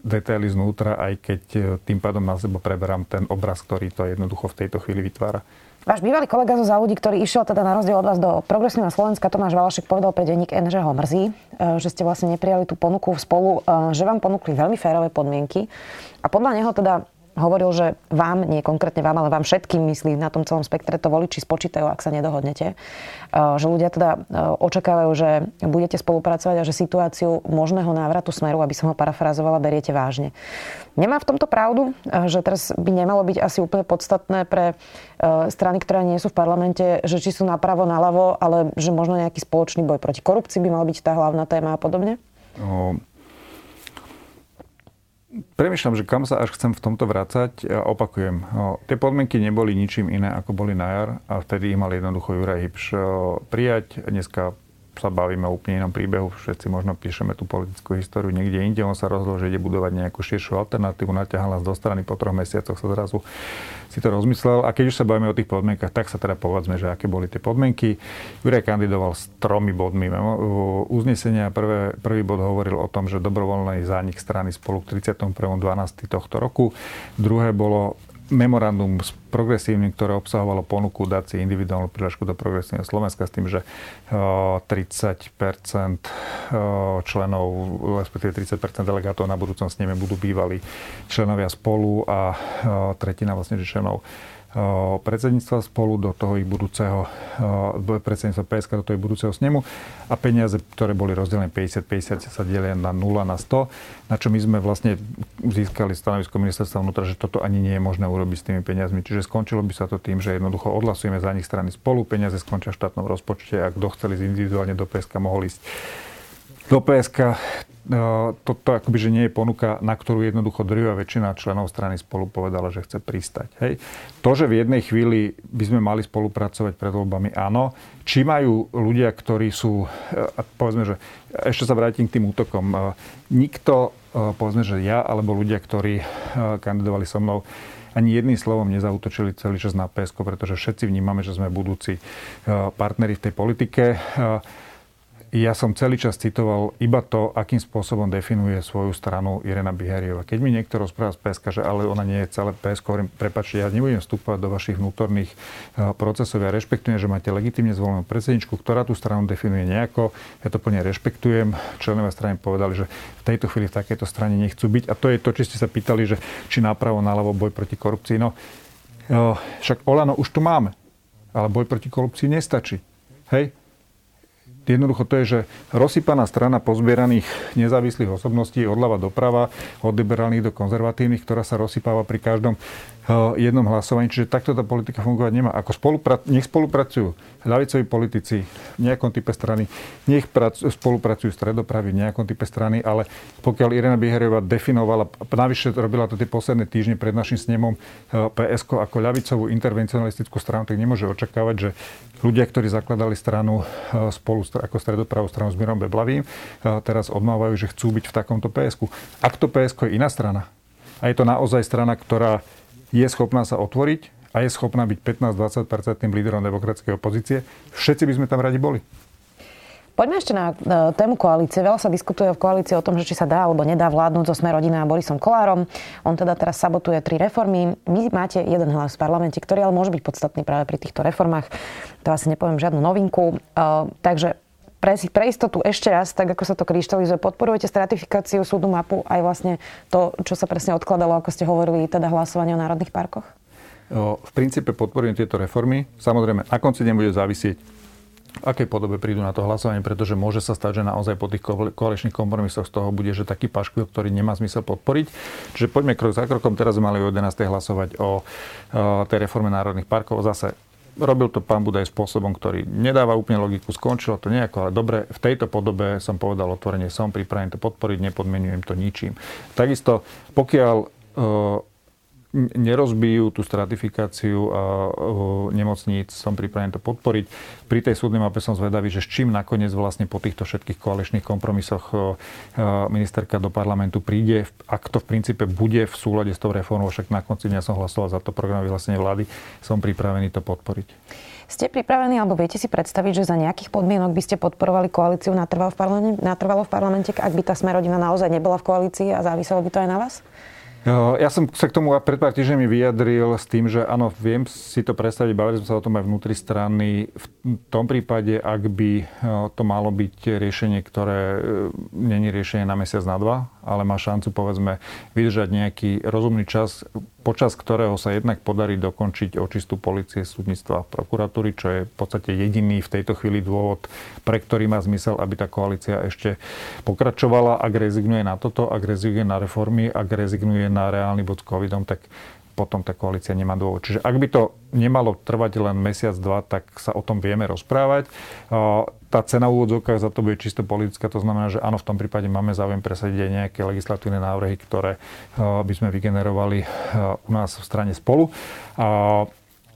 detaily 0.00 0.48
znútra, 0.48 0.96
aj 0.96 1.12
keď 1.20 1.42
e, 1.52 1.60
tým 1.84 2.00
pádom 2.00 2.24
na 2.24 2.40
seba 2.40 2.56
preberám 2.58 3.04
ten 3.04 3.28
obraz, 3.28 3.60
ktorý 3.60 3.92
to 3.92 4.08
jednoducho 4.08 4.48
v 4.48 4.58
tejto 4.64 4.80
chvíli 4.80 5.04
vytvára. 5.04 5.44
Váš 5.82 5.98
bývalý 5.98 6.30
kolega 6.30 6.54
zo 6.54 6.62
Záľudí, 6.62 6.94
ktorý 6.94 7.26
išiel 7.26 7.42
teda 7.42 7.66
na 7.66 7.74
rozdiel 7.74 7.98
od 7.98 8.06
vás 8.06 8.22
do 8.22 8.38
progresívneho 8.46 8.94
Slovenska, 8.94 9.26
Tomáš 9.26 9.58
Valašek 9.58 9.90
povedal 9.90 10.14
pre 10.14 10.22
denník 10.22 10.54
N, 10.54 10.70
že 10.70 10.78
ho 10.78 10.94
mrzí, 10.94 11.22
e, 11.26 11.32
že 11.82 11.90
ste 11.90 12.06
vlastne 12.06 12.30
neprijali 12.30 12.70
tú 12.70 12.78
ponuku 12.78 13.10
spolu, 13.18 13.66
e, 13.66 13.90
že 13.90 14.06
vám 14.06 14.22
ponúkli 14.22 14.54
veľmi 14.54 14.78
férové 14.78 15.10
podmienky. 15.10 15.66
A 16.22 16.30
podľa 16.30 16.54
neho 16.54 16.70
teda 16.70 17.02
hovoril, 17.36 17.70
že 17.72 17.86
vám, 18.12 18.44
nie 18.44 18.60
konkrétne 18.60 19.00
vám, 19.00 19.16
ale 19.18 19.32
vám 19.32 19.44
všetkým 19.44 19.88
myslí 19.88 20.16
na 20.20 20.28
tom 20.28 20.44
celom 20.44 20.60
spektre, 20.60 21.00
to 21.00 21.08
voliči 21.08 21.40
spočítajú, 21.40 21.88
ak 21.88 22.04
sa 22.04 22.12
nedohodnete. 22.12 22.76
Že 23.32 23.66
ľudia 23.66 23.88
teda 23.88 24.10
očakávajú, 24.60 25.10
že 25.16 25.48
budete 25.64 25.96
spolupracovať 25.96 26.60
a 26.60 26.66
že 26.68 26.76
situáciu 26.76 27.40
možného 27.48 27.90
návratu 27.96 28.30
smeru, 28.30 28.60
aby 28.60 28.76
som 28.76 28.92
ho 28.92 28.96
parafrazovala, 28.96 29.64
beriete 29.64 29.96
vážne. 29.96 30.36
Nemá 30.92 31.16
v 31.16 31.28
tomto 31.32 31.48
pravdu, 31.48 31.96
že 32.28 32.44
teraz 32.44 32.68
by 32.76 32.90
nemalo 32.92 33.24
byť 33.24 33.38
asi 33.40 33.64
úplne 33.64 33.88
podstatné 33.88 34.44
pre 34.44 34.76
strany, 35.48 35.80
ktoré 35.80 36.04
nie 36.04 36.20
sú 36.20 36.28
v 36.28 36.36
parlamente, 36.36 37.00
že 37.08 37.16
či 37.22 37.32
sú 37.32 37.48
napravo, 37.48 37.88
naľavo, 37.88 38.36
ale 38.36 38.76
že 38.76 38.92
možno 38.92 39.16
nejaký 39.16 39.40
spoločný 39.40 39.80
boj 39.88 39.96
proti 39.96 40.20
korupcii 40.20 40.60
by 40.60 40.68
mal 40.68 40.84
byť 40.84 40.98
tá 41.00 41.16
hlavná 41.16 41.48
téma 41.48 41.74
a 41.74 41.80
podobne? 41.80 42.20
No, 42.60 43.00
Premýšľam, 45.32 45.96
že 45.96 46.04
kam 46.04 46.28
sa 46.28 46.44
až 46.44 46.52
chcem 46.52 46.76
v 46.76 46.82
tomto 46.84 47.08
vrácať. 47.08 47.64
Ja 47.64 47.80
opakujem, 47.88 48.44
tie 48.84 49.00
podmienky 49.00 49.40
neboli 49.40 49.72
ničím 49.72 50.12
iné, 50.12 50.28
ako 50.28 50.52
boli 50.52 50.76
na 50.76 50.86
jar 50.92 51.08
a 51.24 51.40
vtedy 51.40 51.72
ich 51.72 51.80
mal 51.80 51.88
jednoducho 51.88 52.36
Juraj 52.36 52.68
Hybš 52.68 52.84
prijať. 53.48 54.04
Dneska 54.04 54.52
sa 54.92 55.08
bavíme 55.08 55.48
o 55.48 55.56
úplne 55.56 55.80
inom 55.80 55.92
príbehu, 55.92 56.28
všetci 56.30 56.68
možno 56.68 56.92
píšeme 56.92 57.32
tú 57.32 57.48
politickú 57.48 57.96
históriu 57.96 58.28
niekde 58.28 58.60
inde, 58.60 58.84
on 58.84 58.92
sa 58.92 59.08
rozhodol, 59.08 59.40
že 59.40 59.48
ide 59.48 59.56
budovať 59.56 59.92
nejakú 59.96 60.20
širšiu 60.20 60.60
alternatívu, 60.60 61.10
naťahal 61.10 61.58
nás 61.58 61.64
do 61.64 61.72
strany, 61.72 62.04
po 62.04 62.14
troch 62.20 62.36
mesiacoch 62.36 62.76
sa 62.76 62.86
zrazu 62.92 63.24
si 63.88 64.00
to 64.00 64.08
rozmyslel. 64.08 64.64
A 64.64 64.72
keď 64.72 64.92
už 64.92 64.96
sa 65.00 65.08
bavíme 65.08 65.28
o 65.28 65.36
tých 65.36 65.48
podmienkach, 65.48 65.92
tak 65.92 66.08
sa 66.08 66.16
teda 66.16 66.32
povedzme, 66.32 66.80
že 66.80 66.88
aké 66.88 67.08
boli 67.08 67.28
tie 67.28 67.40
podmienky. 67.40 68.00
Juraj 68.40 68.64
kandidoval 68.64 69.12
s 69.12 69.28
tromi 69.36 69.76
bodmi. 69.76 70.08
Uznesenia 70.88 71.52
prvé, 71.52 71.92
prvý 72.00 72.24
bod 72.24 72.40
hovoril 72.40 72.80
o 72.80 72.88
tom, 72.88 73.08
že 73.08 73.20
dobrovoľný 73.20 73.84
zánik 73.84 74.16
strany 74.16 74.48
spolu 74.48 74.80
k 74.80 74.96
31.12. 74.96 76.08
tohto 76.08 76.40
roku. 76.40 76.72
Druhé 77.20 77.52
bolo 77.52 78.00
memorandum 78.32 78.96
s 79.04 79.12
progresívnym, 79.28 79.92
ktoré 79.92 80.16
obsahovalo 80.16 80.64
ponuku 80.64 81.04
dať 81.04 81.36
si 81.36 81.44
individuálnu 81.44 81.92
príležku 81.92 82.24
do 82.24 82.32
progresívneho 82.32 82.88
Slovenska 82.88 83.28
s 83.28 83.34
tým, 83.36 83.44
že 83.44 83.60
30 84.08 84.64
členov, 87.04 87.46
respektíve 88.00 88.32
30% 88.32 88.88
delegátov 88.88 89.28
na 89.28 89.36
budúcom 89.36 89.68
sneme 89.68 89.92
budú 89.92 90.16
bývali 90.16 90.64
členovia 91.12 91.52
spolu 91.52 92.08
a 92.08 92.32
tretina 92.96 93.36
vlastne 93.36 93.60
členov 93.60 94.00
predsedníctva 95.00 95.64
spolu 95.64 95.96
do 95.96 96.12
toho 96.12 96.36
ich 96.36 96.44
budúceho 96.44 97.08
predsedníctva 98.04 98.44
PSK 98.44 98.70
do 98.80 98.84
toho 98.84 99.00
ich 99.00 99.04
budúceho 99.04 99.32
snemu 99.32 99.64
a 100.12 100.14
peniaze, 100.20 100.60
ktoré 100.76 100.92
boli 100.92 101.16
rozdelené 101.16 101.48
50-50 101.48 102.28
sa 102.28 102.44
delia 102.44 102.76
na 102.76 102.92
0 102.92 103.24
na 103.24 103.40
100, 103.40 104.12
na 104.12 104.16
čo 104.20 104.28
my 104.28 104.36
sme 104.36 104.58
vlastne 104.60 105.00
získali 105.40 105.96
stanovisko 105.96 106.36
ministerstva 106.36 106.84
vnútra, 106.84 107.08
že 107.08 107.16
toto 107.16 107.40
ani 107.40 107.64
nie 107.64 107.80
je 107.80 107.82
možné 107.82 108.04
urobiť 108.04 108.36
s 108.36 108.46
tými 108.52 108.60
peniazmi. 108.60 109.00
Čiže 109.00 109.24
skončilo 109.24 109.64
by 109.64 109.72
sa 109.72 109.88
to 109.88 109.96
tým, 109.96 110.20
že 110.20 110.36
jednoducho 110.36 110.68
odhlasujeme 110.68 111.16
za 111.16 111.32
nich 111.32 111.48
strany 111.48 111.72
spolu, 111.72 112.04
peniaze 112.04 112.36
skončia 112.36 112.76
v 112.76 112.78
štátnom 112.78 113.08
rozpočte 113.08 113.56
a 113.56 113.72
kto 113.72 113.88
chceli 113.96 114.20
individuálne 114.20 114.76
do 114.76 114.84
PSK 114.84 115.16
mohol 115.16 115.48
ísť 115.48 115.64
do 116.68 116.84
PSK 116.84 117.40
toto 118.46 118.78
akoby, 118.78 118.98
že 118.98 119.10
nie 119.10 119.26
je 119.26 119.34
ponuka, 119.34 119.82
na 119.82 119.98
ktorú 119.98 120.22
jednoducho 120.22 120.62
drvivá 120.62 120.94
väčšina 120.94 121.34
členov 121.34 121.66
strany 121.66 121.98
spolu 121.98 122.30
povedala, 122.30 122.70
že 122.70 122.86
chce 122.86 123.02
pristať. 123.02 123.50
Hej. 123.58 123.82
To, 124.22 124.38
že 124.38 124.46
v 124.46 124.62
jednej 124.62 124.86
chvíli 124.86 125.34
by 125.50 125.64
sme 125.66 125.80
mali 125.82 126.06
spolupracovať 126.06 126.78
pred 126.78 126.94
voľbami, 126.94 127.34
áno. 127.34 127.74
Či 128.06 128.22
majú 128.22 128.70
ľudia, 128.70 129.10
ktorí 129.10 129.50
sú, 129.50 129.90
povedzme, 130.62 130.86
že 130.86 130.94
ešte 131.34 131.66
sa 131.66 131.74
vrátim 131.74 132.06
k 132.06 132.22
tým 132.22 132.30
útokom. 132.30 132.94
Nikto, 133.34 133.90
povedzme, 134.14 134.62
že 134.62 134.78
ja 134.78 135.02
alebo 135.02 135.34
ľudia, 135.34 135.58
ktorí 135.58 136.06
kandidovali 136.62 137.02
so 137.02 137.18
mnou, 137.18 137.42
ani 137.92 138.16
jedným 138.16 138.40
slovom 138.40 138.72
nezautočili 138.72 139.36
celý 139.36 139.60
čas 139.60 139.76
na 139.76 139.84
PSK, 139.84 140.24
pretože 140.24 140.56
všetci 140.56 140.88
vnímame, 140.88 141.20
že 141.20 141.36
sme 141.36 141.52
budúci 141.52 142.00
partneri 142.78 143.18
v 143.18 143.22
tej 143.28 143.32
politike 143.36 143.84
ja 145.32 145.56
som 145.56 145.72
celý 145.72 145.96
čas 145.96 146.20
citoval 146.20 146.76
iba 146.76 147.00
to, 147.00 147.32
akým 147.32 147.56
spôsobom 147.56 148.04
definuje 148.12 148.60
svoju 148.60 148.92
stranu 148.92 149.40
Irena 149.48 149.72
Bihariova. 149.72 150.28
Keď 150.28 150.38
mi 150.44 150.52
niekto 150.52 150.76
rozpráva 150.76 151.16
z 151.16 151.24
PSK, 151.24 151.44
že 151.56 151.62
ale 151.64 151.88
ona 151.88 152.04
nie 152.04 152.20
je 152.20 152.36
celé 152.36 152.52
PSK, 152.52 152.84
hovorím, 152.84 153.08
prepačte, 153.08 153.64
ja 153.64 153.72
nebudem 153.72 154.04
vstúpať 154.04 154.36
do 154.36 154.52
vašich 154.52 154.76
vnútorných 154.76 155.32
e, 155.32 155.36
procesov. 155.96 156.44
Ja 156.44 156.52
rešpektujem, 156.52 157.00
že 157.00 157.08
máte 157.08 157.32
legitimne 157.32 157.72
zvolenú 157.72 158.04
predsedničku, 158.04 158.60
ktorá 158.60 158.84
tú 158.84 158.92
stranu 158.92 159.24
definuje 159.24 159.64
nejako. 159.64 160.12
Ja 160.44 160.52
to 160.52 160.60
plne 160.60 160.84
rešpektujem. 160.84 161.56
Členovia 161.80 162.12
strany 162.12 162.36
povedali, 162.36 162.84
že 162.84 162.92
v 162.92 163.22
tejto 163.24 163.48
chvíli 163.48 163.72
v 163.72 163.76
takejto 163.80 164.04
strane 164.04 164.36
nechcú 164.36 164.68
byť. 164.68 164.92
A 164.92 164.92
to 164.92 165.08
je 165.08 165.16
to, 165.16 165.32
či 165.32 165.48
ste 165.48 165.56
sa 165.56 165.64
pýtali, 165.64 166.12
že 166.12 166.20
či 166.52 166.60
napravo, 166.60 167.00
naľavo 167.00 167.32
boj 167.32 167.56
proti 167.56 167.80
korupcii. 167.80 168.20
No, 168.20 168.36
e, 169.08 169.16
však 169.64 169.88
Olano 169.88 170.12
už 170.12 170.28
tu 170.28 170.44
máme. 170.44 170.76
Ale 171.32 171.48
boj 171.48 171.64
proti 171.64 171.88
korupcii 171.88 172.28
nestačí. 172.28 172.76
Hej, 173.32 173.56
Jednoducho 174.62 175.02
to 175.02 175.18
je, 175.18 175.24
že 175.26 175.40
rozsypaná 175.74 176.22
strana 176.30 176.62
pozbieraných 176.62 177.26
nezávislých 177.58 178.14
osobností 178.14 178.62
odľava 178.62 178.94
doprava, 178.94 179.50
od 179.82 179.94
liberálnych 179.98 180.46
do 180.46 180.54
konzervatívnych, 180.54 181.26
ktorá 181.26 181.42
sa 181.42 181.58
rozsypáva 181.58 182.06
pri 182.06 182.22
každom 182.22 182.54
jednom 183.34 183.66
hlasovaní. 183.66 184.06
Čiže 184.06 184.30
takto 184.30 184.54
tá 184.54 184.62
politika 184.62 185.02
fungovať 185.02 185.32
nemá. 185.34 185.50
Ako 185.50 185.74
spolupra- 185.74 186.22
nech 186.30 186.46
spolupracujú 186.46 187.18
ľavicoví 187.42 187.82
politici 187.82 188.46
v 188.46 188.78
nejakom 188.78 189.10
type 189.10 189.34
strany, 189.34 189.66
nech 190.06 190.30
prac- 190.30 190.62
spolupracujú 190.62 191.34
stredopravy 191.34 191.90
v 191.90 192.06
nejakom 192.06 192.22
type 192.22 192.46
strany, 192.46 192.78
ale 192.78 193.10
pokiaľ 193.42 193.68
Irena 193.74 193.98
Bihariová 193.98 194.38
definovala, 194.38 195.10
navyše 195.26 195.74
robila 195.74 196.06
to 196.06 196.14
tie 196.14 196.30
posledné 196.30 196.70
týždne 196.70 196.94
pred 196.94 197.10
našim 197.10 197.34
snemom 197.34 197.74
eh, 197.74 198.30
PSK 198.30 198.86
ako 198.86 198.96
ľavicovú 199.02 199.44
intervencionalistickú 199.50 200.38
stranu, 200.38 200.62
tak 200.62 200.78
nemôže 200.78 201.10
očakávať, 201.10 201.54
že 201.58 201.70
ľudia, 202.22 202.46
ktorí 202.46 202.70
zakladali 202.70 203.18
stranu 203.18 203.66
eh, 203.66 204.14
spolu 204.14 204.46
ako 204.46 204.78
stredopravú 204.78 205.26
stranu 205.26 205.50
s 205.50 205.58
Mirom 205.58 205.78
Beblavým, 205.78 206.22
teraz 206.82 207.10
odmávajú, 207.10 207.54
že 207.58 207.70
chcú 207.70 207.98
byť 207.98 208.04
v 208.10 208.14
takomto 208.14 208.50
PSK. 208.50 208.86
Ak 209.22 209.38
to 209.38 209.46
PSK 209.50 209.90
je 209.90 209.98
iná 209.98 210.06
strana, 210.10 210.50
a 211.02 211.10
je 211.10 211.18
to 211.18 211.26
naozaj 211.26 211.66
strana, 211.66 211.98
ktorá 211.98 212.46
je 212.92 213.06
schopná 213.08 213.42
sa 213.48 213.56
otvoriť 213.58 214.12
a 214.32 214.44
je 214.44 214.48
schopná 214.52 214.84
byť 214.88 214.98
15-20% 215.00 215.66
líderom 216.12 216.44
demokratickej 216.44 216.96
opozície. 216.96 217.44
Všetci 217.72 218.04
by 218.08 218.12
sme 218.16 218.26
tam 218.28 218.40
radi 218.40 218.60
boli. 218.60 218.80
Poďme 219.92 220.16
ešte 220.16 220.32
na 220.32 220.50
e, 220.50 220.54
tému 220.96 221.20
koalície. 221.20 221.60
Veľa 221.60 221.76
sa 221.76 221.92
diskutuje 221.92 222.32
v 222.32 222.40
koalícii 222.40 222.72
o 222.72 222.80
tom, 222.80 222.96
že 222.96 223.04
či 223.04 223.12
sa 223.12 223.28
dá 223.28 223.44
alebo 223.44 223.60
nedá 223.60 223.92
vládnuť 223.92 224.24
so 224.24 224.32
Sme 224.32 224.48
rodina 224.48 224.80
a 224.80 224.88
Borisom 224.88 225.20
Kolárom. 225.20 225.68
On 226.08 226.16
teda 226.16 226.32
teraz 226.32 226.56
sabotuje 226.64 227.04
tri 227.04 227.20
reformy. 227.20 227.76
Vy 227.84 228.08
máte 228.08 228.40
jeden 228.40 228.72
hlas 228.72 228.96
v 228.96 229.04
parlamente, 229.04 229.36
ktorý 229.36 229.68
ale 229.68 229.76
môže 229.76 229.92
byť 229.92 230.00
podstatný 230.00 230.42
práve 230.48 230.64
pri 230.64 230.80
týchto 230.80 231.04
reformách. 231.04 231.52
To 232.08 232.16
asi 232.16 232.32
nepoviem 232.32 232.56
žiadnu 232.56 232.80
novinku. 232.80 233.36
Uh, 233.52 233.92
takže 234.00 234.40
pre, 234.82 234.98
pre 234.98 235.24
istotu 235.30 235.62
ešte 235.62 235.86
raz, 235.94 236.10
tak 236.10 236.34
ako 236.34 236.42
sa 236.42 236.58
to 236.58 236.66
kryštalizuje, 236.66 237.22
podporujete 237.22 237.70
stratifikáciu 237.70 238.42
súdu 238.42 238.66
mapu 238.66 239.06
aj 239.06 239.20
vlastne 239.22 239.52
to, 239.94 240.10
čo 240.26 240.34
sa 240.34 240.50
presne 240.50 240.74
odkladalo, 240.74 241.22
ako 241.22 241.30
ste 241.30 241.46
hovorili, 241.46 241.86
teda 241.86 242.10
hlasovanie 242.10 242.58
o 242.58 242.60
národných 242.60 242.90
parkoch? 242.90 243.24
V 243.92 244.30
princípe 244.34 244.74
podporujem 244.74 245.14
tieto 245.14 245.38
reformy. 245.38 245.86
Samozrejme, 246.02 246.50
na 246.50 246.58
konci 246.58 246.82
deň 246.82 246.94
bude 246.96 247.12
závisieť, 247.14 247.56
v 248.32 248.48
akej 248.48 248.64
podobe 248.64 248.96
prídu 248.96 249.20
na 249.20 249.36
to 249.36 249.44
hlasovanie, 249.44 249.84
pretože 249.84 250.16
môže 250.16 250.40
sa 250.40 250.56
stať, 250.56 250.80
že 250.80 250.88
naozaj 250.88 251.20
po 251.20 251.28
tých 251.28 251.44
koaličných 251.76 252.16
kompromisoch 252.16 252.64
z 252.64 252.72
toho 252.72 252.88
bude, 252.88 253.12
že 253.12 253.28
taký 253.28 253.52
paškvil, 253.52 253.84
ktorý 253.84 254.08
nemá 254.08 254.32
zmysel 254.32 254.64
podporiť. 254.64 255.06
Čiže 255.52 255.68
poďme 255.68 255.92
krok 255.92 256.16
za 256.16 256.24
krokom. 256.24 256.56
Teraz 256.56 256.80
mali 256.80 257.04
o 257.04 257.12
11. 257.12 257.28
hlasovať 257.28 258.00
o, 258.00 258.24
o 258.24 259.04
tej 259.04 259.28
reforme 259.28 259.52
národných 259.52 259.84
parkov. 259.84 260.24
Zase 260.24 260.56
robil 261.00 261.32
to 261.32 261.40
pán 261.40 261.64
Budaj 261.64 261.88
spôsobom, 261.88 262.36
ktorý 262.36 262.68
nedáva 262.68 263.16
úplne 263.16 263.40
logiku, 263.40 263.72
skončilo 263.72 264.20
to 264.20 264.28
nejako, 264.28 264.68
ale 264.68 264.70
dobre, 264.70 264.98
v 265.08 265.18
tejto 265.18 265.48
podobe 265.48 266.02
som 266.04 266.20
povedal 266.20 266.52
otvorene, 266.52 266.92
som 266.92 267.08
pripravený 267.08 267.56
to 267.56 267.58
podporiť, 267.60 267.98
nepodmenujem 268.12 268.60
to 268.60 268.76
ničím. 268.76 269.16
Takisto, 269.56 270.04
pokiaľ 270.36 270.76
e, 270.82 270.86
nerozbijú 272.32 273.28
tú 273.28 273.44
stratifikáciu 273.44 274.48
nemocníc, 275.52 276.16
som 276.16 276.32
pripravený 276.32 276.72
to 276.72 276.80
podporiť. 276.80 277.28
Pri 277.68 277.84
tej 277.84 277.92
súdnej 277.92 278.24
mape 278.24 278.40
som 278.40 278.56
zvedavý, 278.56 278.88
že 278.88 279.04
s 279.04 279.08
čím 279.12 279.28
nakoniec 279.28 279.68
vlastne 279.76 280.08
po 280.08 280.16
týchto 280.16 280.48
všetkých 280.48 280.80
koaličných 280.80 281.20
kompromisoch 281.20 281.92
ministerka 282.88 283.36
do 283.36 283.52
parlamentu 283.52 284.00
príde, 284.00 284.48
ak 284.64 284.88
to 284.88 285.04
v 285.04 285.08
princípe 285.12 285.44
bude 285.44 285.84
v 285.84 285.94
súlade 285.94 286.32
s 286.32 286.40
tou 286.40 286.56
reformou, 286.56 286.88
však 286.88 287.12
na 287.12 287.20
konci 287.20 287.52
dňa 287.52 287.60
som 287.60 287.76
hlasoval 287.76 288.08
za 288.08 288.20
to 288.24 288.32
program 288.32 288.64
vyhlásenie 288.64 288.96
vlády, 288.96 289.28
som 289.60 289.84
pripravený 289.84 290.32
to 290.32 290.40
podporiť. 290.40 290.88
Ste 291.52 291.68
pripravení, 291.68 292.16
alebo 292.16 292.32
viete 292.32 292.56
si 292.56 292.64
predstaviť, 292.64 293.12
že 293.12 293.28
za 293.28 293.36
nejakých 293.36 293.68
podmienok 293.68 294.16
by 294.16 294.22
ste 294.24 294.40
podporovali 294.40 294.88
koalíciu 294.88 295.36
natrvalo 295.36 295.68
v 295.68 295.76
parlamente, 295.76 296.20
natrvalo 296.24 296.64
v 296.64 296.70
parlamente 296.72 297.12
ak 297.12 297.28
by 297.36 297.44
tá 297.44 297.52
smerodina 297.52 298.00
naozaj 298.00 298.32
nebola 298.32 298.56
v 298.56 298.64
koalícii 298.72 299.12
a 299.12 299.20
záviselo 299.20 299.60
by 299.60 299.68
to 299.68 299.78
aj 299.84 299.88
na 299.92 300.00
vás? 300.00 300.24
Ja 300.82 301.30
som 301.30 301.46
sa 301.54 301.70
k 301.70 301.78
tomu 301.78 301.94
pred 302.02 302.18
pár 302.18 302.34
týždňami 302.34 302.66
vyjadril 302.66 303.38
s 303.38 303.46
tým, 303.46 303.70
že 303.70 303.86
áno, 303.86 304.10
viem 304.18 304.42
si 304.50 304.82
to 304.82 304.98
predstaviť, 304.98 305.30
bavili 305.30 305.62
sme 305.62 305.68
sa 305.70 305.78
o 305.78 305.84
tom 305.84 305.94
aj 305.94 306.02
vnútri 306.02 306.34
strany. 306.34 307.06
V 307.14 307.26
tom 307.70 307.86
prípade, 307.86 308.34
ak 308.42 308.66
by 308.66 309.06
to 309.54 309.62
malo 309.62 309.94
byť 309.94 310.42
riešenie, 310.42 310.82
ktoré 310.82 311.20
e, 311.22 311.40
není 311.94 312.34
riešenie 312.34 312.66
na 312.66 312.74
mesiac, 312.74 313.06
na 313.06 313.14
dva, 313.14 313.36
ale 313.62 313.86
má 313.86 313.94
šancu, 313.94 314.34
povedzme, 314.34 314.82
vydržať 315.14 315.48
nejaký 315.54 315.90
rozumný 316.02 316.50
čas, 316.50 316.82
počas 317.22 317.54
ktorého 317.54 317.94
sa 317.94 318.12
jednak 318.12 318.42
podarí 318.42 318.74
dokončiť 318.76 319.38
očistú 319.38 319.78
policie, 319.78 320.26
súdnictva 320.26 320.82
a 320.82 320.86
prokuratúry, 320.86 321.54
čo 321.54 321.66
je 321.70 321.80
v 321.86 321.94
podstate 321.94 322.34
jediný 322.34 322.82
v 322.82 322.92
tejto 322.92 323.14
chvíli 323.14 323.40
dôvod, 323.40 323.86
pre 324.26 324.42
ktorý 324.42 324.66
má 324.66 324.82
zmysel, 324.82 325.16
aby 325.22 325.38
tá 325.38 325.46
koalícia 325.46 326.02
ešte 326.02 326.36
pokračovala. 326.82 327.62
Ak 327.62 327.72
rezignuje 327.72 328.26
na 328.26 328.34
toto, 328.34 328.66
ak 328.66 328.82
rezignuje 328.82 329.24
na 329.24 329.38
reformy, 329.38 329.86
ak 329.88 330.10
rezignuje 330.10 330.66
na 330.66 330.90
reálny 330.90 331.22
bod 331.22 331.46
covidom, 331.46 331.86
tak 331.86 332.02
potom 332.52 332.84
tá 332.84 332.92
koalícia 332.92 333.32
nemá 333.32 333.56
dôvod. 333.56 333.82
Čiže 333.82 334.04
ak 334.04 334.16
by 334.16 334.26
to 334.28 334.42
nemalo 334.76 335.16
trvať 335.16 335.58
len 335.60 335.76
mesiac, 335.80 336.12
dva, 336.16 336.44
tak 336.44 336.68
sa 336.76 336.92
o 336.92 337.00
tom 337.00 337.18
vieme 337.18 337.48
rozprávať. 337.48 338.12
Tá 339.12 339.20
cena 339.28 339.52
v 339.52 339.68
za 340.00 340.08
to 340.08 340.24
bude 340.24 340.40
čisto 340.40 340.64
politická, 340.64 341.12
to 341.12 341.20
znamená, 341.20 341.52
že 341.52 341.60
áno, 341.60 341.76
v 341.76 341.84
tom 341.84 342.00
prípade 342.00 342.28
máme 342.32 342.56
záujem 342.56 342.80
presadiť 342.80 343.18
aj 343.20 343.30
nejaké 343.30 343.60
legislatívne 343.64 344.20
návrhy, 344.20 344.56
ktoré 344.56 344.96
by 345.40 345.72
sme 345.76 345.92
vygenerovali 345.92 346.64
u 347.28 347.30
nás 347.32 347.56
v 347.56 347.64
strane 347.64 347.92
spolu. 347.92 348.32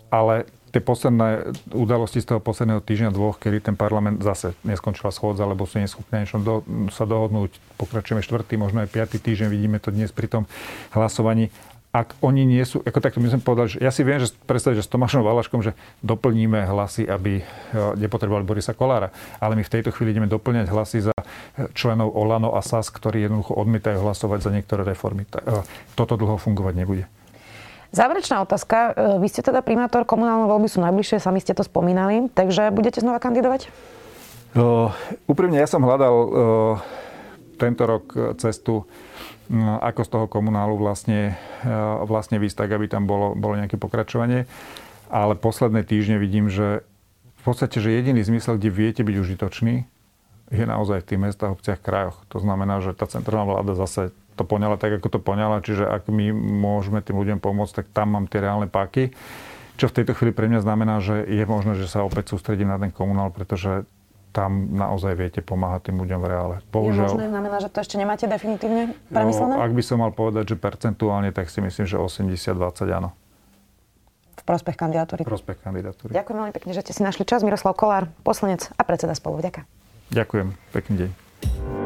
Ale 0.08 0.48
tie 0.72 0.80
posledné 0.84 1.56
udalosti 1.72 2.20
z 2.20 2.32
toho 2.32 2.40
posledného 2.40 2.84
týždňa 2.84 3.08
dvoch, 3.08 3.40
kedy 3.40 3.64
ten 3.64 3.76
parlament 3.80 4.20
zase 4.20 4.52
neskončila 4.60 5.08
schôdza, 5.08 5.48
lebo 5.48 5.64
sú 5.64 5.80
neschopní 5.80 6.20
niečom 6.20 6.44
do, 6.44 6.60
sa 6.92 7.08
dohodnúť. 7.08 7.56
Pokračujeme 7.80 8.20
štvrtý, 8.20 8.60
možno 8.60 8.84
aj 8.84 8.92
piatý 8.92 9.16
týždeň, 9.16 9.48
vidíme 9.48 9.80
to 9.80 9.88
dnes 9.88 10.12
pri 10.12 10.28
tom 10.28 10.44
hlasovaní 10.92 11.48
ak 11.96 12.20
oni 12.20 12.44
nie 12.44 12.60
sú, 12.60 12.84
ako 12.84 13.00
takto 13.00 13.24
my 13.24 13.32
sme 13.32 13.40
povedali, 13.40 13.72
že 13.72 13.78
ja 13.80 13.88
si 13.88 14.04
viem, 14.04 14.20
že 14.20 14.36
predstaviť, 14.44 14.84
že 14.84 14.84
s 14.84 14.92
Tomášom 14.92 15.24
Valaškom, 15.24 15.64
že 15.64 15.72
doplníme 16.04 16.68
hlasy, 16.68 17.08
aby 17.08 17.40
e, 17.40 17.42
nepotrebovali 17.96 18.44
Borisa 18.44 18.76
Kolára. 18.76 19.08
Ale 19.40 19.56
my 19.56 19.64
v 19.64 19.72
tejto 19.72 19.96
chvíli 19.96 20.12
ideme 20.12 20.28
doplňať 20.28 20.68
hlasy 20.68 21.08
za 21.08 21.16
členov 21.72 22.12
Olano 22.12 22.52
a 22.52 22.60
SAS, 22.60 22.92
ktorí 22.92 23.24
jednoducho 23.24 23.56
odmietajú 23.56 24.04
hlasovať 24.04 24.44
za 24.44 24.50
niektoré 24.52 24.84
reformy. 24.84 25.24
E, 25.24 25.64
toto 25.96 26.20
dlho 26.20 26.36
fungovať 26.36 26.74
nebude. 26.76 27.04
Záverečná 27.96 28.44
otázka. 28.44 28.92
E, 28.92 29.16
vy 29.16 29.32
ste 29.32 29.40
teda 29.40 29.64
primátor, 29.64 30.04
komunálne 30.04 30.52
voľby 30.52 30.68
sú 30.68 30.84
najbližšie, 30.84 31.16
sami 31.16 31.40
ste 31.40 31.56
to 31.56 31.64
spomínali, 31.64 32.28
takže 32.28 32.68
budete 32.76 33.00
znova 33.00 33.24
kandidovať? 33.24 33.72
Uh, 34.56 34.88
úprimne, 35.28 35.60
ja 35.60 35.68
som 35.68 35.84
hľadal 35.84 36.14
uh, 36.16 36.28
tento 37.60 37.84
rok 37.84 38.36
cestu 38.40 38.88
ako 39.80 40.02
z 40.02 40.10
toho 40.10 40.26
komunálu 40.26 40.74
vlastne, 40.74 41.38
e, 41.62 41.74
vlastne 42.06 42.42
vysť 42.42 42.66
tak, 42.66 42.70
aby 42.74 42.90
tam 42.90 43.06
bolo, 43.06 43.38
bolo 43.38 43.54
nejaké 43.58 43.78
pokračovanie. 43.78 44.50
Ale 45.06 45.38
posledné 45.38 45.86
týždne 45.86 46.18
vidím, 46.18 46.50
že 46.50 46.82
v 47.38 47.42
podstate, 47.46 47.78
že 47.78 47.94
jediný 47.94 48.26
zmysel, 48.26 48.58
kde 48.58 48.74
viete 48.74 49.02
byť 49.06 49.16
užitočný, 49.22 49.86
je 50.50 50.64
naozaj 50.66 51.02
v 51.02 51.08
tých 51.14 51.22
mestách, 51.22 51.54
obciach, 51.54 51.78
krajoch. 51.82 52.18
To 52.30 52.38
znamená, 52.42 52.82
že 52.82 52.94
tá 52.94 53.06
centrálna 53.06 53.46
vláda 53.46 53.74
zase 53.78 54.14
to 54.36 54.44
poňala 54.44 54.76
tak, 54.76 54.98
ako 55.00 55.18
to 55.18 55.20
poňala, 55.22 55.64
čiže 55.64 55.82
ak 55.86 56.12
my 56.12 56.30
môžeme 56.36 57.00
tým 57.00 57.16
ľuďom 57.18 57.38
pomôcť, 57.40 57.82
tak 57.82 57.86
tam 57.90 58.14
mám 58.14 58.26
tie 58.28 58.44
reálne 58.44 58.68
páky. 58.68 59.16
Čo 59.76 59.90
v 59.92 59.96
tejto 60.02 60.12
chvíli 60.16 60.32
pre 60.32 60.48
mňa 60.48 60.60
znamená, 60.64 61.00
že 61.00 61.24
je 61.24 61.44
možné, 61.48 61.76
že 61.76 61.88
sa 61.88 62.04
opäť 62.04 62.36
sústredím 62.36 62.68
na 62.68 62.80
ten 62.80 62.92
komunál, 62.92 63.32
pretože 63.32 63.88
tam 64.36 64.68
naozaj 64.76 65.16
viete 65.16 65.40
pomáhať 65.40 65.88
tým 65.88 65.96
ľuďom 66.04 66.20
v 66.20 66.26
reále. 66.28 66.54
Bohužiaľ, 66.68 67.08
je 67.08 67.24
možné, 67.24 67.32
znamená, 67.32 67.56
že 67.64 67.68
to 67.72 67.78
ešte 67.80 67.96
nemáte 67.96 68.28
definitívne 68.28 68.92
premyslené? 69.08 69.56
No, 69.56 69.64
ak 69.64 69.72
by 69.72 69.80
som 69.80 69.96
mal 70.04 70.12
povedať, 70.12 70.52
že 70.52 70.56
percentuálne, 70.60 71.32
tak 71.32 71.48
si 71.48 71.64
myslím, 71.64 71.88
že 71.88 71.96
80-20 71.96 72.52
áno. 72.92 73.16
V 74.36 74.42
prospech 74.44 74.76
kandidatúry. 74.76 75.24
V 75.24 75.32
prospech 75.32 75.64
kandidatúry. 75.64 76.12
Ďakujem 76.12 76.36
veľmi 76.36 76.52
pekne, 76.52 76.70
že 76.76 76.84
ste 76.84 76.92
si 76.92 77.00
našli 77.00 77.24
čas. 77.24 77.40
Miroslav 77.40 77.72
Kolár, 77.72 78.12
poslanec 78.20 78.68
a 78.76 78.84
predseda 78.84 79.16
spolu. 79.16 79.40
Ďakujem. 79.40 79.64
Ďakujem. 80.12 80.48
Pekný 80.76 80.94
deň. 81.00 81.85